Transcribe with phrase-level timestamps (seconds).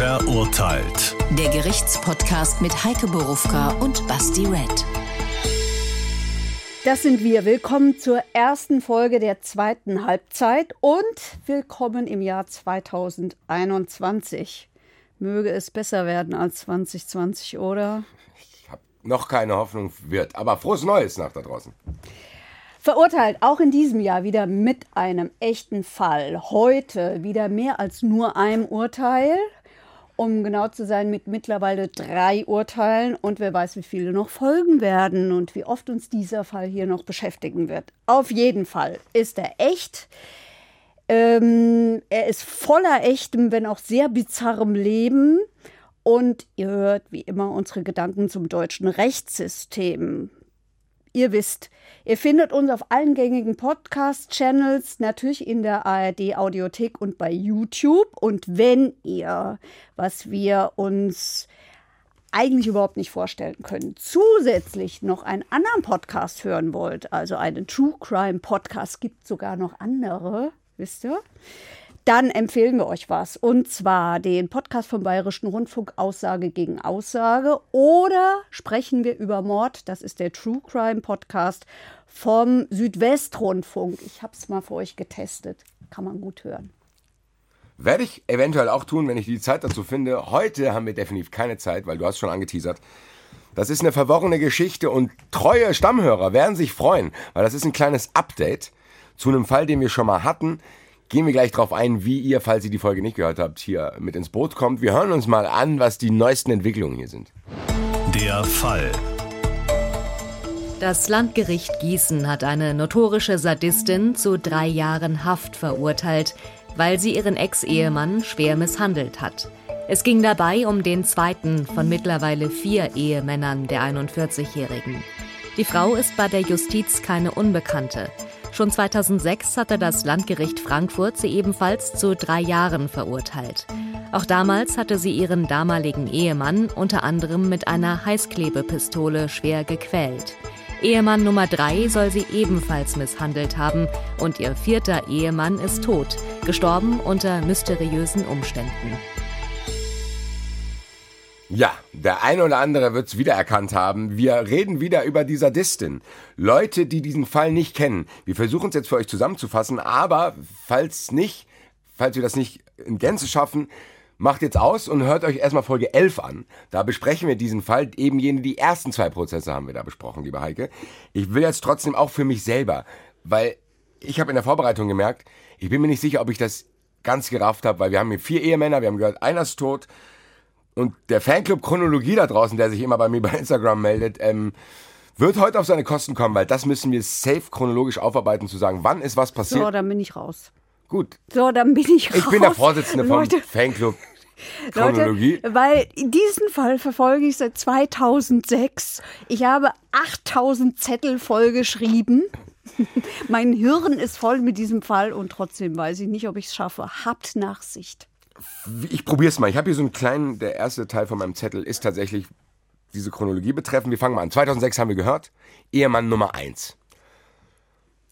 [0.00, 1.14] Verurteilt.
[1.38, 4.86] Der Gerichtspodcast mit Heike Borufka und Basti Red.
[6.86, 7.44] Das sind wir.
[7.44, 11.02] Willkommen zur ersten Folge der zweiten Halbzeit und
[11.44, 14.70] willkommen im Jahr 2021.
[15.18, 18.04] Möge es besser werden als 2020, oder?
[18.38, 21.74] Ich habe noch keine Hoffnung wird, aber frohes Neues nach da draußen.
[22.82, 26.40] Verurteilt auch in diesem Jahr wieder mit einem echten Fall.
[26.50, 29.36] Heute wieder mehr als nur einem Urteil.
[30.20, 34.82] Um genau zu sein, mit mittlerweile drei Urteilen und wer weiß, wie viele noch folgen
[34.82, 37.90] werden und wie oft uns dieser Fall hier noch beschäftigen wird.
[38.04, 40.08] Auf jeden Fall ist er echt.
[41.08, 45.38] Ähm, er ist voller echtem, wenn auch sehr bizarrem Leben.
[46.02, 50.28] Und ihr hört wie immer unsere Gedanken zum deutschen Rechtssystem.
[51.12, 51.70] Ihr wisst,
[52.04, 58.16] ihr findet uns auf allen gängigen Podcast-Channels, natürlich in der ARD-Audiothek und bei YouTube.
[58.20, 59.58] Und wenn ihr,
[59.96, 61.48] was wir uns
[62.30, 67.94] eigentlich überhaupt nicht vorstellen können, zusätzlich noch einen anderen Podcast hören wollt, also einen True
[67.98, 71.18] Crime Podcast, gibt sogar noch andere, wisst ihr?
[72.04, 73.36] Dann empfehlen wir euch was.
[73.36, 79.88] Und zwar den Podcast vom Bayerischen Rundfunk Aussage gegen Aussage oder sprechen wir über Mord.
[79.88, 81.66] Das ist der True Crime Podcast
[82.06, 83.98] vom Südwestrundfunk.
[84.04, 85.62] Ich habe es mal für euch getestet.
[85.90, 86.70] Kann man gut hören.
[87.76, 90.30] Werde ich eventuell auch tun, wenn ich die Zeit dazu finde.
[90.30, 92.80] Heute haben wir definitiv keine Zeit, weil du hast schon angeteasert.
[93.54, 97.72] Das ist eine verworrene Geschichte und treue Stammhörer werden sich freuen, weil das ist ein
[97.72, 98.70] kleines Update
[99.16, 100.60] zu einem Fall, den wir schon mal hatten
[101.10, 103.92] gehen wir gleich drauf ein, wie ihr, falls ihr die Folge nicht gehört habt, hier
[103.98, 104.80] mit ins Boot kommt.
[104.80, 107.32] Wir hören uns mal an, was die neuesten Entwicklungen hier sind.
[108.14, 108.90] Der Fall.
[110.78, 116.34] Das Landgericht Gießen hat eine notorische Sadistin zu drei Jahren Haft verurteilt,
[116.76, 119.50] weil sie ihren Ex-Ehemann schwer misshandelt hat.
[119.88, 125.02] Es ging dabei um den zweiten von mittlerweile vier Ehemännern der 41-Jährigen.
[125.56, 128.08] Die Frau ist bei der Justiz keine Unbekannte.
[128.52, 133.66] Schon 2006 hatte das Landgericht Frankfurt sie ebenfalls zu drei Jahren verurteilt.
[134.12, 140.34] Auch damals hatte sie ihren damaligen Ehemann unter anderem mit einer Heißklebepistole schwer gequält.
[140.82, 143.86] Ehemann Nummer drei soll sie ebenfalls misshandelt haben
[144.18, 148.98] und ihr vierter Ehemann ist tot, gestorben unter mysteriösen Umständen.
[151.52, 154.16] Ja, der eine oder andere wird es wiedererkannt haben.
[154.16, 156.00] Wir reden wieder über die Sadistin.
[156.36, 158.06] Leute, die diesen Fall nicht kennen.
[158.24, 161.48] Wir versuchen es jetzt für euch zusammenzufassen, aber falls nicht,
[161.96, 163.68] falls wir das nicht in Gänze schaffen,
[164.16, 166.44] macht jetzt aus und hört euch erstmal Folge 11 an.
[166.70, 167.90] Da besprechen wir diesen Fall.
[167.96, 170.70] Eben jene, die ersten zwei Prozesse haben wir da besprochen, liebe Heike.
[171.12, 172.84] Ich will jetzt trotzdem auch für mich selber,
[173.24, 173.56] weil
[173.98, 175.28] ich habe in der Vorbereitung gemerkt,
[175.58, 176.66] ich bin mir nicht sicher, ob ich das
[177.02, 179.88] ganz gerafft habe, weil wir haben hier vier Ehemänner, wir haben gehört, einer ist tot,
[180.74, 184.52] und der Fanclub Chronologie da draußen, der sich immer bei mir bei Instagram meldet, ähm,
[185.16, 188.80] wird heute auf seine Kosten kommen, weil das müssen wir safe chronologisch aufarbeiten, zu sagen,
[188.82, 189.62] wann ist was passiert.
[189.62, 190.52] So, dann bin ich raus.
[190.88, 191.16] Gut.
[191.32, 192.18] So, dann bin ich raus.
[192.18, 193.94] Ich bin der Vorsitzende vom Leute, Fanclub
[194.72, 195.40] Chronologie.
[195.42, 199.02] Leute, weil diesen Fall verfolge ich seit 2006.
[199.28, 202.24] Ich habe 8000 Zettel vollgeschrieben.
[203.28, 206.54] mein Hirn ist voll mit diesem Fall und trotzdem weiß ich nicht, ob ich es
[206.54, 207.04] schaffe.
[207.04, 208.09] Habt Nachsicht
[208.88, 209.48] ich probiere es mal.
[209.48, 212.26] Ich habe hier so einen kleinen, der erste Teil von meinem Zettel ist tatsächlich
[212.94, 213.90] diese Chronologie betreffend.
[213.90, 214.30] Wir fangen mal an.
[214.30, 215.32] 2006 haben wir gehört,
[215.72, 216.76] Ehemann Nummer 1.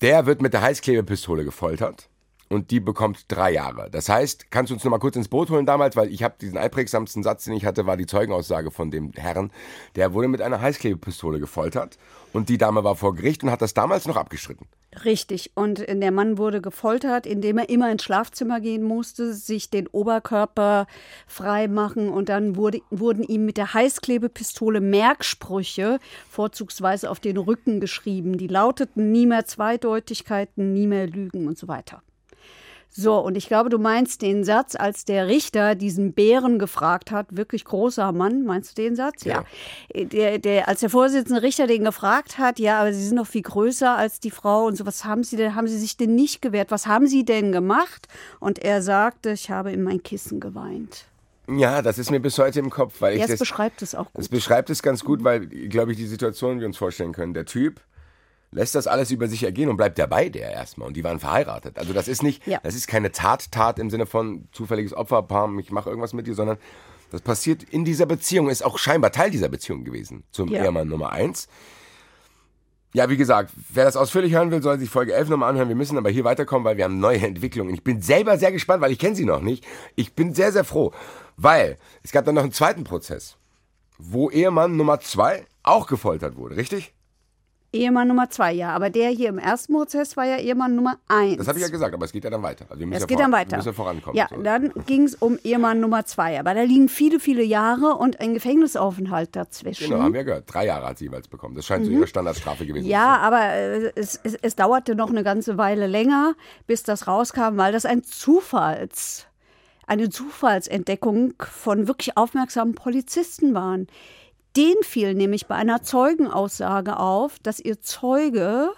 [0.01, 2.09] Der wird mit der Heißklebepistole gefoltert
[2.49, 3.91] und die bekommt drei Jahre.
[3.91, 6.37] Das heißt, kannst du uns noch mal kurz ins Boot holen damals, weil ich habe
[6.41, 9.53] diesen einprägsamsten Satz, den ich hatte, war die Zeugenaussage von dem Herrn.
[9.97, 11.99] Der wurde mit einer Heißklebepistole gefoltert
[12.33, 14.67] und die Dame war vor Gericht und hat das damals noch abgestritten.
[15.05, 15.53] Richtig.
[15.55, 20.87] Und der Mann wurde gefoltert, indem er immer ins Schlafzimmer gehen musste, sich den Oberkörper
[21.27, 25.99] frei machen und dann wurde, wurden ihm mit der Heißklebepistole Merksprüche
[26.29, 28.39] vorzugsweise auf den Rücken geschrieben.
[28.39, 32.03] Die lauteten nie mehr Zweideutigkeiten, nie mehr Lügen und so weiter.
[32.91, 37.37] So, und ich glaube, du meinst den Satz, als der Richter diesen Bären gefragt hat,
[37.37, 39.25] wirklich großer Mann, meinst du den Satz?
[39.25, 39.45] Ja.
[39.95, 40.05] ja.
[40.05, 43.43] Der, der, als der Vorsitzende Richter den gefragt hat, ja, aber Sie sind noch viel
[43.43, 46.43] größer als die Frau und so, was haben Sie denn, haben Sie sich denn nicht
[46.43, 46.71] gewehrt?
[46.71, 48.09] Was haben Sie denn gemacht?
[48.41, 51.05] Und er sagte, ich habe in mein Kissen geweint.
[51.49, 54.19] Ja, das ist mir bis heute im Kopf, weil ich das beschreibt es auch gut.
[54.19, 57.33] Das beschreibt es ganz gut, weil, glaube ich, die Situation wir uns vorstellen können.
[57.33, 57.81] Der Typ
[58.51, 60.89] lässt das alles über sich ergehen und bleibt dabei der erstmal.
[60.89, 61.79] Und die waren verheiratet.
[61.79, 62.61] Also das ist nicht, ja.
[62.63, 66.35] das ist keine Tat, Tat im Sinne von zufälliges Opferpaar, ich mache irgendwas mit dir,
[66.35, 66.59] sondern
[67.11, 70.65] das passiert in dieser Beziehung, ist auch scheinbar Teil dieser Beziehung gewesen zum ja.
[70.65, 71.49] Ehemann Nummer eins.
[72.95, 75.69] Ja, wie gesagt, wer das ausführlich hören will, soll sich Folge 11 nochmal anhören.
[75.69, 77.75] Wir müssen aber hier weiterkommen, weil wir haben neue Entwicklungen.
[77.75, 79.67] Ich bin selber sehr gespannt, weil ich kenne sie noch nicht.
[79.95, 80.93] Ich bin sehr, sehr froh,
[81.37, 83.37] weil es gab dann noch einen zweiten Prozess,
[83.99, 86.95] wo Ehemann Nummer zwei auch gefoltert wurde, richtig?
[87.71, 88.71] Ehemann Nummer zwei, ja.
[88.75, 91.37] Aber der hier im ersten Prozess war ja Ehemann Nummer eins.
[91.37, 92.65] Das habe ich ja gesagt, aber es geht ja dann weiter.
[92.71, 93.51] Also wir müssen Es ja geht dann weiter.
[93.51, 94.17] Wir müssen ja vorankommen.
[94.17, 94.43] Ja, So.
[94.43, 96.41] dann ging es um Ehemann Nummer zwei.
[96.41, 99.91] Aber da liegen viele, viele Jahre und ein Gefängnisaufenthalt dazwischen.
[99.91, 100.45] Genau, haben wir gehört.
[100.47, 101.55] Drei Jahre hat sie jeweils bekommen.
[101.57, 102.91] Das scheint so ihre Standardstrafe gewesen Mhm.
[102.91, 106.35] Ja, aber äh, es, es, es dauerte noch eine ganze Weile länger,
[106.67, 109.27] bis das rauskam, weil das ein Zufalls,
[109.87, 113.89] eine Zufallsentdeckung von wirklich aufmerksamen Polizisten waren.
[114.57, 118.71] Den fiel nämlich bei einer Zeugenaussage auf, dass ihr Zeuge,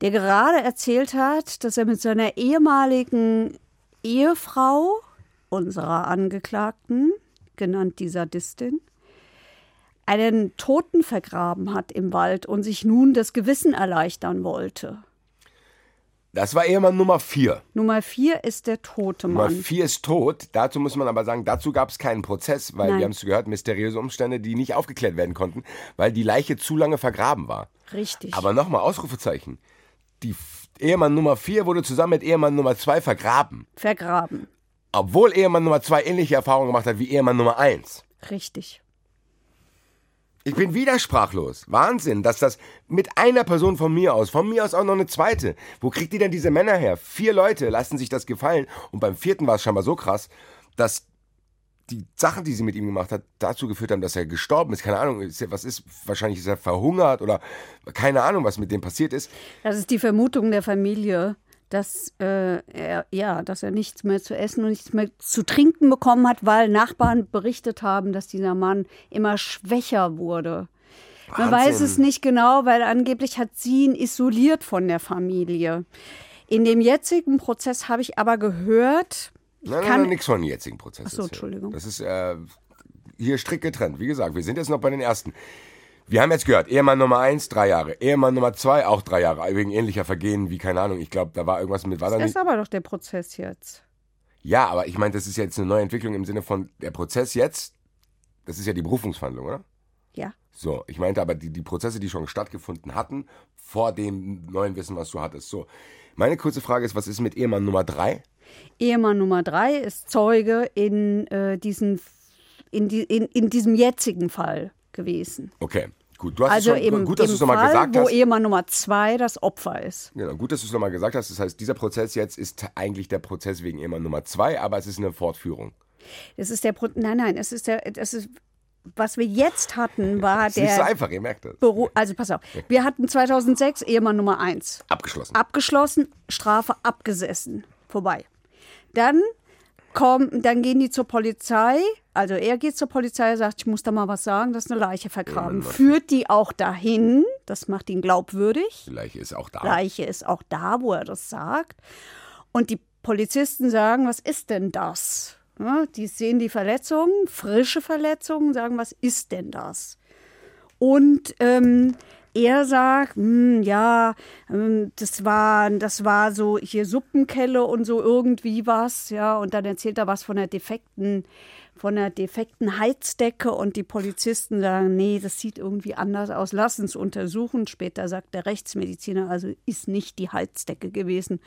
[0.00, 3.58] der gerade erzählt hat, dass er mit seiner ehemaligen
[4.02, 5.00] Ehefrau,
[5.48, 7.12] unserer Angeklagten,
[7.56, 8.80] genannt die Sadistin,
[10.06, 15.04] einen Toten vergraben hat im Wald und sich nun das Gewissen erleichtern wollte.
[16.32, 17.62] Das war Ehemann Nummer vier.
[17.74, 19.56] Nummer vier ist der tote Nummer Mann.
[19.56, 20.44] vier ist tot.
[20.52, 22.98] Dazu muss man aber sagen, dazu gab es keinen Prozess, weil Nein.
[22.98, 25.64] wir haben es gehört, mysteriöse Umstände, die nicht aufgeklärt werden konnten,
[25.96, 27.68] weil die Leiche zu lange vergraben war.
[27.92, 28.34] Richtig.
[28.34, 29.58] Aber nochmal Ausrufezeichen.
[30.22, 30.36] Die
[30.78, 33.66] Ehemann Nummer vier wurde zusammen mit Ehemann Nummer zwei vergraben.
[33.74, 34.46] vergraben.
[34.92, 38.04] Obwohl Ehemann Nummer zwei ähnliche Erfahrungen gemacht hat wie Ehemann Nummer eins.
[38.30, 38.82] Richtig.
[40.42, 41.64] Ich bin wieder sprachlos.
[41.68, 42.56] Wahnsinn, dass das
[42.88, 45.54] mit einer Person von mir aus, von mir aus auch noch eine zweite.
[45.80, 46.96] Wo kriegt die denn diese Männer her?
[46.96, 48.66] Vier Leute lassen sich das gefallen.
[48.90, 50.30] Und beim vierten war es scheinbar so krass,
[50.76, 51.06] dass
[51.90, 54.82] die Sachen, die sie mit ihm gemacht hat, dazu geführt haben, dass er gestorben ist.
[54.82, 57.40] Keine Ahnung, ist er- was ist, wahrscheinlich ist er verhungert oder
[57.92, 59.30] keine Ahnung, was mit dem passiert ist.
[59.62, 61.36] Das ist die Vermutung der Familie,
[61.70, 65.88] dass, äh, er, ja, dass er nichts mehr zu essen und nichts mehr zu trinken
[65.88, 70.68] bekommen hat, weil Nachbarn berichtet haben, dass dieser Mann immer schwächer wurde.
[71.38, 71.52] Man Wahnsinn.
[71.52, 75.84] weiß es nicht genau, weil angeblich hat sie ihn isoliert von der Familie.
[76.48, 79.30] In dem jetzigen Prozess habe ich aber gehört,
[79.62, 81.06] Nein, nein, kann- nein, nichts von dem jetzigen Prozess.
[81.06, 81.28] Ach so, erzählen.
[81.30, 81.70] Entschuldigung.
[81.72, 82.34] Das ist äh,
[83.16, 84.00] hier strikt getrennt.
[84.00, 85.32] Wie gesagt, wir sind jetzt noch bei den ersten.
[86.10, 87.92] Wir haben jetzt gehört, Ehemann Nummer eins, drei Jahre.
[88.00, 89.54] Ehemann Nummer zwei, auch drei Jahre.
[89.54, 92.24] Wegen ähnlicher Vergehen wie, keine Ahnung, ich glaube, da war irgendwas mit, war da das
[92.24, 92.34] nicht?
[92.34, 93.84] ist aber doch der Prozess jetzt.
[94.42, 97.34] Ja, aber ich meine, das ist jetzt eine neue Entwicklung im Sinne von der Prozess
[97.34, 97.76] jetzt,
[98.44, 99.64] das ist ja die Berufungsverhandlung, oder?
[100.12, 100.34] Ja.
[100.50, 104.96] So, ich meinte aber die, die Prozesse, die schon stattgefunden hatten, vor dem neuen Wissen,
[104.96, 105.48] was du hattest.
[105.48, 105.68] So,
[106.16, 108.24] meine kurze Frage ist, was ist mit Ehemann Nummer drei?
[108.80, 112.00] Ehemann Nummer drei ist Zeuge in, äh, diesen,
[112.72, 115.52] in, die, in, in diesem jetzigen Fall gewesen.
[115.60, 115.88] Okay,
[116.20, 116.38] gut.
[116.38, 118.12] Du hast Also es schon, im, gut, dass du es nochmal gesagt wo hast.
[118.12, 120.12] Ehemann Nummer zwei das Opfer ist.
[120.14, 121.30] Genau, gut, dass du es nochmal gesagt hast.
[121.30, 124.86] Das heißt, dieser Prozess jetzt ist eigentlich der Prozess wegen Ehemann Nummer zwei, aber es
[124.86, 125.72] ist eine Fortführung.
[126.36, 128.28] Das ist der Pro Nein, nein, es ist der, das ist,
[128.96, 131.56] was wir jetzt hatten, war Es ist nicht so der einfach, ihr merkt das.
[131.56, 134.84] Beru also pass auf, wir hatten 2006 Ehemann Nummer eins.
[134.88, 135.34] Abgeschlossen.
[135.34, 138.24] abgeschlossen, Strafe abgesessen, vorbei.
[138.94, 139.20] Dann
[139.92, 141.78] kommen, dann gehen die zur Polizei,
[142.14, 144.80] also er geht zur Polizei, sagt, ich muss da mal was sagen, das ist eine
[144.80, 145.62] Leiche vergraben.
[145.62, 148.84] Führt die auch dahin, das macht ihn glaubwürdig.
[148.86, 149.62] Die Leiche ist auch da.
[149.62, 151.80] Leiche ist auch da, wo er das sagt.
[152.52, 155.36] Und die Polizisten sagen, was ist denn das?
[155.58, 159.98] Ja, die sehen die Verletzungen, frische Verletzungen, sagen, was ist denn das?
[160.78, 161.94] Und ähm,
[162.34, 164.14] er sagt, hm, ja,
[164.48, 169.36] ähm, das war, das war so hier Suppenkelle und so irgendwie was, ja.
[169.38, 171.24] Und dann erzählt er was von der defekten,
[171.76, 176.78] von der defekten Heizdecke und die Polizisten sagen, nee, das sieht irgendwie anders aus, lass
[176.78, 177.66] uns untersuchen.
[177.66, 181.40] Später sagt der Rechtsmediziner, also ist nicht die Heizdecke gewesen.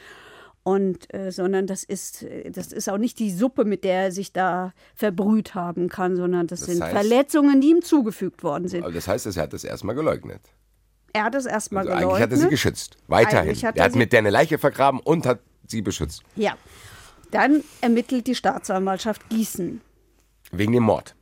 [0.65, 4.31] Und, äh, sondern das ist, das ist auch nicht die Suppe, mit der er sich
[4.31, 8.83] da verbrüht haben kann, sondern das, Das sind heißt- Verletzungen, die ihm zugefügt worden sind.
[8.83, 10.39] Aber das heißt, er hat das erstmal geleugnet.
[11.13, 12.12] Er hat es erstmal Also geleugnet.
[12.15, 12.98] eigentlich hat er sie geschützt.
[13.08, 13.38] Weiterhin.
[13.50, 16.24] Eigentlich hat er er hat mit der eine Leiche vergraben und hat sie beschützt.
[16.36, 16.55] Ja.
[17.32, 19.82] Dann ermittelt die Staatsanwaltschaft Gießen.
[20.51, 21.15] Wegen dem Mord.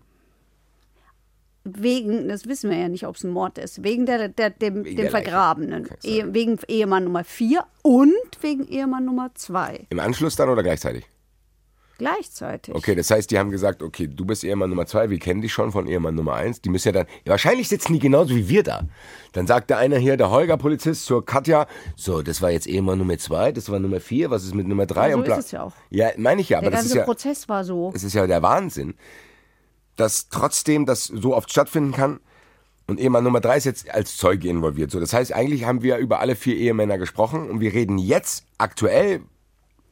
[1.64, 4.84] Wegen, das wissen wir ja nicht, ob es ein Mord ist, wegen der, der, dem,
[4.84, 5.12] Wegen dem der.
[5.12, 5.88] Vergrabenen.
[6.04, 9.86] Ehe, wegen Ehemann Nummer 4 und wegen Ehemann Nummer 2.
[9.90, 11.06] Im Anschluss dann oder gleichzeitig?
[12.02, 12.74] Gleichzeitig.
[12.74, 15.54] Okay, das heißt, die haben gesagt, okay, du bist Ehemann Nummer zwei, wir kennen dich
[15.54, 16.60] schon von Ehemann Nummer eins.
[16.60, 18.88] Die müssen ja dann, ja, wahrscheinlich sitzen die genauso wie wir da.
[19.34, 23.20] Dann sagt der eine hier, der Holger-Polizist zur Katja, so, das war jetzt Ehemann Nummer
[23.20, 25.10] zwei, das war Nummer vier, was ist mit Nummer drei?
[25.10, 25.36] Ja, so und bla.
[25.38, 25.74] ist es ja auch.
[25.92, 27.92] Ja, meine ich ja, aber Der das ist ganze ja, Prozess war so.
[27.94, 28.96] es ist ja der Wahnsinn,
[29.96, 32.20] dass trotzdem das so oft stattfinden kann.
[32.88, 34.90] Und Ehemann Nummer drei ist jetzt als Zeuge involviert.
[34.90, 38.48] So, das heißt, eigentlich haben wir über alle vier Ehemänner gesprochen und wir reden jetzt
[38.58, 39.22] aktuell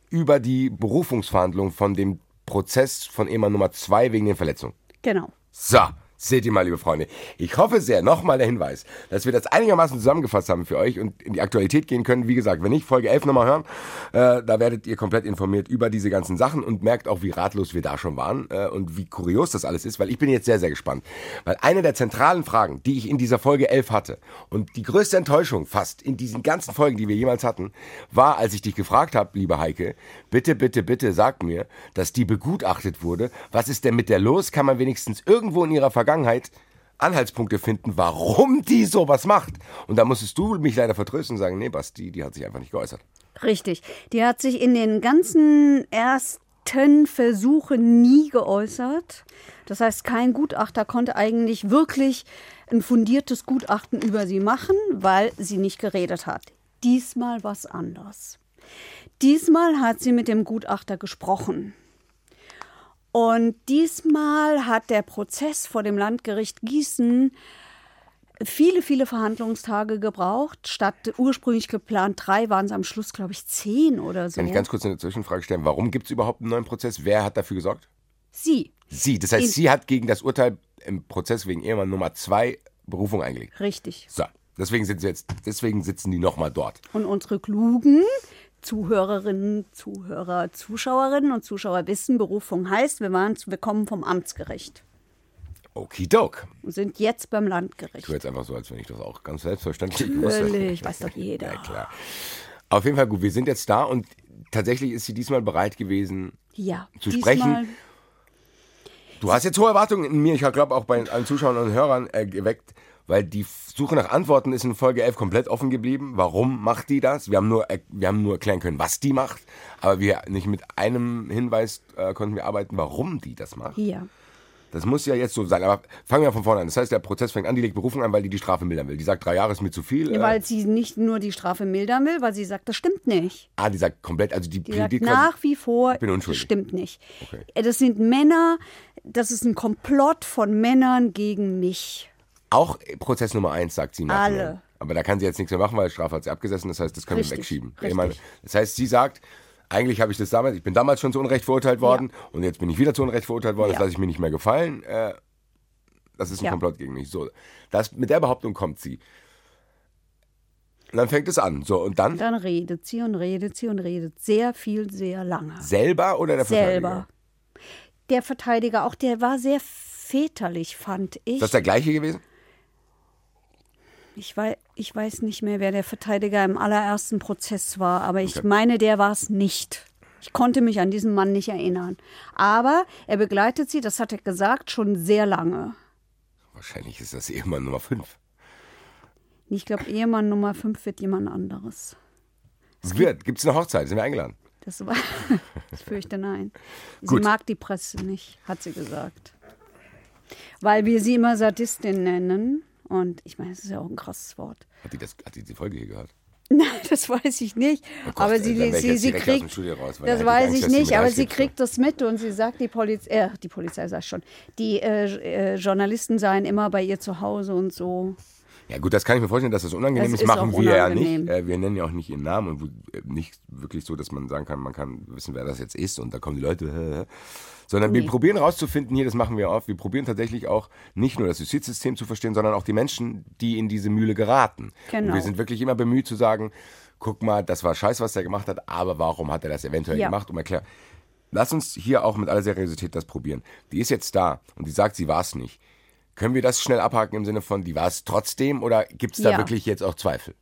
[0.10, 4.74] über die Berufungsverhandlung von dem Prozess von Ehemann Nummer zwei wegen den Verletzungen.
[5.02, 5.32] Genau.
[5.52, 5.80] So,
[6.22, 7.08] Seht ihr mal, liebe Freunde.
[7.38, 11.24] Ich hoffe sehr, nochmal der Hinweis, dass wir das einigermaßen zusammengefasst haben für euch und
[11.24, 12.28] in die Aktualität gehen können.
[12.28, 13.64] Wie gesagt, wenn nicht, Folge 11 nochmal hören,
[14.12, 17.74] äh, da werdet ihr komplett informiert über diese ganzen Sachen und merkt auch, wie ratlos
[17.74, 20.44] wir da schon waren äh, und wie kurios das alles ist, weil ich bin jetzt
[20.44, 21.06] sehr, sehr gespannt.
[21.46, 24.18] Weil eine der zentralen Fragen, die ich in dieser Folge 11 hatte
[24.50, 27.72] und die größte Enttäuschung fast in diesen ganzen Folgen, die wir jemals hatten,
[28.12, 29.96] war, als ich dich gefragt habe, liebe Heike,
[30.32, 33.32] bitte, bitte, bitte sag mir, dass die begutachtet wurde.
[33.54, 34.52] Was ist denn mit der los?
[34.52, 36.50] Kann man wenigstens irgendwo in ihrer Vergangenheit Vergangenheit
[36.98, 39.54] Anhaltspunkte finden, warum die sowas macht.
[39.86, 42.60] Und da musstest du mich leider vertrösten und sagen, nee, Basti, die hat sich einfach
[42.60, 43.00] nicht geäußert.
[43.44, 43.84] Richtig.
[44.12, 49.24] Die hat sich in den ganzen ersten Versuchen nie geäußert.
[49.68, 52.26] Das heißt, kein Gutachter konnte eigentlich wirklich
[52.72, 56.42] ein fundiertes Gutachten über sie machen, weil sie nicht geredet hat.
[56.84, 58.40] Diesmal was anders.
[59.22, 61.76] Diesmal hat sie mit dem Gutachter gesprochen.
[63.12, 67.32] Und diesmal hat der Prozess vor dem Landgericht Gießen
[68.44, 70.68] viele, viele Verhandlungstage gebraucht.
[70.68, 74.36] Statt ursprünglich geplant drei waren es am Schluss, glaube ich, zehn oder so.
[74.36, 75.66] Kann ich ganz kurz eine Zwischenfrage stellen?
[75.66, 77.04] Warum gibt es überhaupt einen neuen Prozess?
[77.04, 77.90] Wer hat dafür gesorgt?
[78.32, 78.72] Sie.
[78.88, 79.20] Sie.
[79.20, 83.22] Das heißt, In sie hat gegen das Urteil im Prozess wegen Ehemann Nummer zwei Berufung
[83.22, 83.60] eingelegt.
[83.60, 84.08] Richtig.
[84.10, 84.24] So.
[84.58, 86.82] Deswegen, sind sie jetzt, deswegen sitzen die nochmal dort.
[86.92, 88.04] Und unsere Klugen
[88.62, 94.84] Zuhörerinnen, Zuhörer, Zuschauerinnen und Zuschauer wissen, Berufung heißt, wir, waren, wir kommen vom Amtsgericht.
[95.74, 96.48] Okidok.
[96.62, 98.00] Und sind jetzt beim Landgericht.
[98.00, 100.44] Ich tue jetzt einfach so, als wenn ich das auch ganz selbstverständlich wusste.
[100.44, 101.54] Natürlich, weiß doch jeder.
[101.54, 101.90] Ja, klar.
[102.70, 104.06] Auf jeden Fall gut, wir sind jetzt da und
[104.52, 107.70] tatsächlich ist sie diesmal bereit gewesen, ja, zu sprechen.
[109.22, 112.08] Du hast jetzt hohe Erwartungen in mir, ich glaube auch bei allen Zuschauern und Hörern
[112.14, 112.74] äh, geweckt
[113.10, 116.14] weil die Suche nach Antworten ist in Folge 11 komplett offen geblieben.
[116.16, 117.30] Warum macht die das?
[117.30, 119.42] Wir haben nur, wir haben nur erklären können, was die macht,
[119.82, 123.78] aber wir nicht mit einem Hinweis äh, konnten wir arbeiten, warum die das macht.
[123.78, 124.06] Ja.
[124.72, 125.64] Das muss ja jetzt so sein.
[125.64, 126.68] Aber fangen wir von vorne an.
[126.68, 128.88] Das heißt, der Prozess fängt an, die legt Berufung an, weil die die Strafe mildern
[128.88, 128.98] will.
[128.98, 130.12] Die sagt, drei Jahre ist mir zu viel.
[130.12, 133.50] Ja, weil sie nicht nur die Strafe mildern will, weil sie sagt, das stimmt nicht.
[133.56, 136.42] Ah, die sagt komplett, also die, die sagt nach wie vor, ich bin unschuldig.
[136.42, 137.02] stimmt nicht.
[137.24, 137.44] Okay.
[137.56, 138.60] Das sind Männer,
[139.04, 142.12] das ist ein Komplott von Männern gegen mich.
[142.50, 144.24] Auch Prozess Nummer eins, sagt sie nachher.
[144.24, 144.62] Alle.
[144.80, 146.70] Aber da kann sie jetzt nichts mehr machen, weil Strafe hat sie abgesessen.
[146.70, 147.76] Das heißt, das können richtig, wir wegschieben.
[147.82, 148.22] Richtig.
[148.44, 149.22] Das heißt, sie sagt,
[149.68, 152.30] eigentlich habe ich das damals, ich bin damals schon zu Unrecht verurteilt worden ja.
[152.32, 153.70] und jetzt bin ich wieder zu Unrecht verurteilt worden.
[153.70, 153.74] Ja.
[153.74, 154.84] Das lasse ich mir nicht mehr gefallen.
[154.84, 155.14] Äh,
[156.18, 156.52] das ist ein ja.
[156.52, 157.10] Komplott gegen mich.
[157.10, 157.30] So,
[157.70, 159.00] das, mit der Behauptung kommt sie.
[160.92, 161.62] Und dann fängt es an.
[161.64, 162.18] So, und dann?
[162.18, 165.62] Dann redet sie und redet sie und redet sehr viel, sehr lange.
[165.62, 166.72] Selber oder der Verteidiger?
[166.72, 167.08] Selber.
[168.10, 171.36] Der Verteidiger, auch der war sehr väterlich, fand ich.
[171.36, 172.22] Ist das der gleiche gewesen?
[174.20, 178.36] Ich weiß, ich weiß nicht mehr, wer der Verteidiger im allerersten Prozess war, aber ich
[178.36, 178.48] okay.
[178.48, 179.86] meine, der war es nicht.
[180.20, 181.96] Ich konnte mich an diesen Mann nicht erinnern.
[182.36, 185.74] Aber er begleitet sie, das hat er gesagt, schon sehr lange.
[186.54, 188.18] Wahrscheinlich ist das Ehemann Nummer 5.
[189.48, 191.96] Ich glaube, Ehemann Nummer 5 wird jemand anderes.
[192.84, 193.24] Es wird.
[193.24, 193.88] Gibt es eine Hochzeit?
[193.88, 194.36] Sind wir eingeladen?
[194.60, 194.98] Das war.
[195.72, 196.52] ich fürchte nein.
[197.02, 199.34] Sie mag die Presse nicht, hat sie gesagt.
[200.60, 202.64] Weil wir sie immer Sadistin nennen.
[202.90, 204.68] Und ich meine, das ist ja auch ein krasses Wort.
[204.84, 206.10] Hat die, das, hat die, die Folge hier gehört?
[206.50, 207.84] Nein, das weiß ich nicht.
[208.08, 211.60] Oh Gott, aber sie, sie, sie kriegt, raus, das weiß ich nicht, aber sie kriegt
[211.60, 214.24] das mit und sie sagt, die Polizei, äh, die Polizei sagt schon,
[214.58, 218.16] die äh, äh, Journalisten seien immer bei ihr zu Hause und so.
[218.68, 220.28] Ja gut, das kann ich mir vorstellen, dass das unangenehm das ist.
[220.28, 221.30] Machen wir ja nicht.
[221.30, 224.28] Äh, wir nennen ja auch nicht ihren Namen und äh, nicht wirklich so, dass man
[224.28, 227.06] sagen kann, man kann wissen, wer das jetzt ist und da kommen die Leute.
[227.70, 228.02] Sondern nee.
[228.02, 231.38] wir probieren herauszufinden, hier, das machen wir oft, wir probieren tatsächlich auch nicht nur das
[231.38, 234.74] Justizsystem zu verstehen, sondern auch die Menschen, die in diese Mühle geraten.
[234.90, 235.10] Genau.
[235.10, 236.52] Und wir sind wirklich immer bemüht zu sagen,
[236.98, 240.00] guck mal, das war scheiße, was der gemacht hat, aber warum hat er das eventuell
[240.00, 240.08] ja.
[240.08, 240.32] gemacht?
[240.32, 240.66] Um erklären.
[241.30, 243.44] Lass uns hier auch mit aller Seriosität das probieren.
[243.72, 245.62] Die ist jetzt da und die sagt, sie war es nicht.
[246.16, 249.24] Können wir das schnell abhaken im Sinne von, die war es trotzdem oder gibt es
[249.24, 249.38] da ja.
[249.38, 250.34] wirklich jetzt auch Zweifel?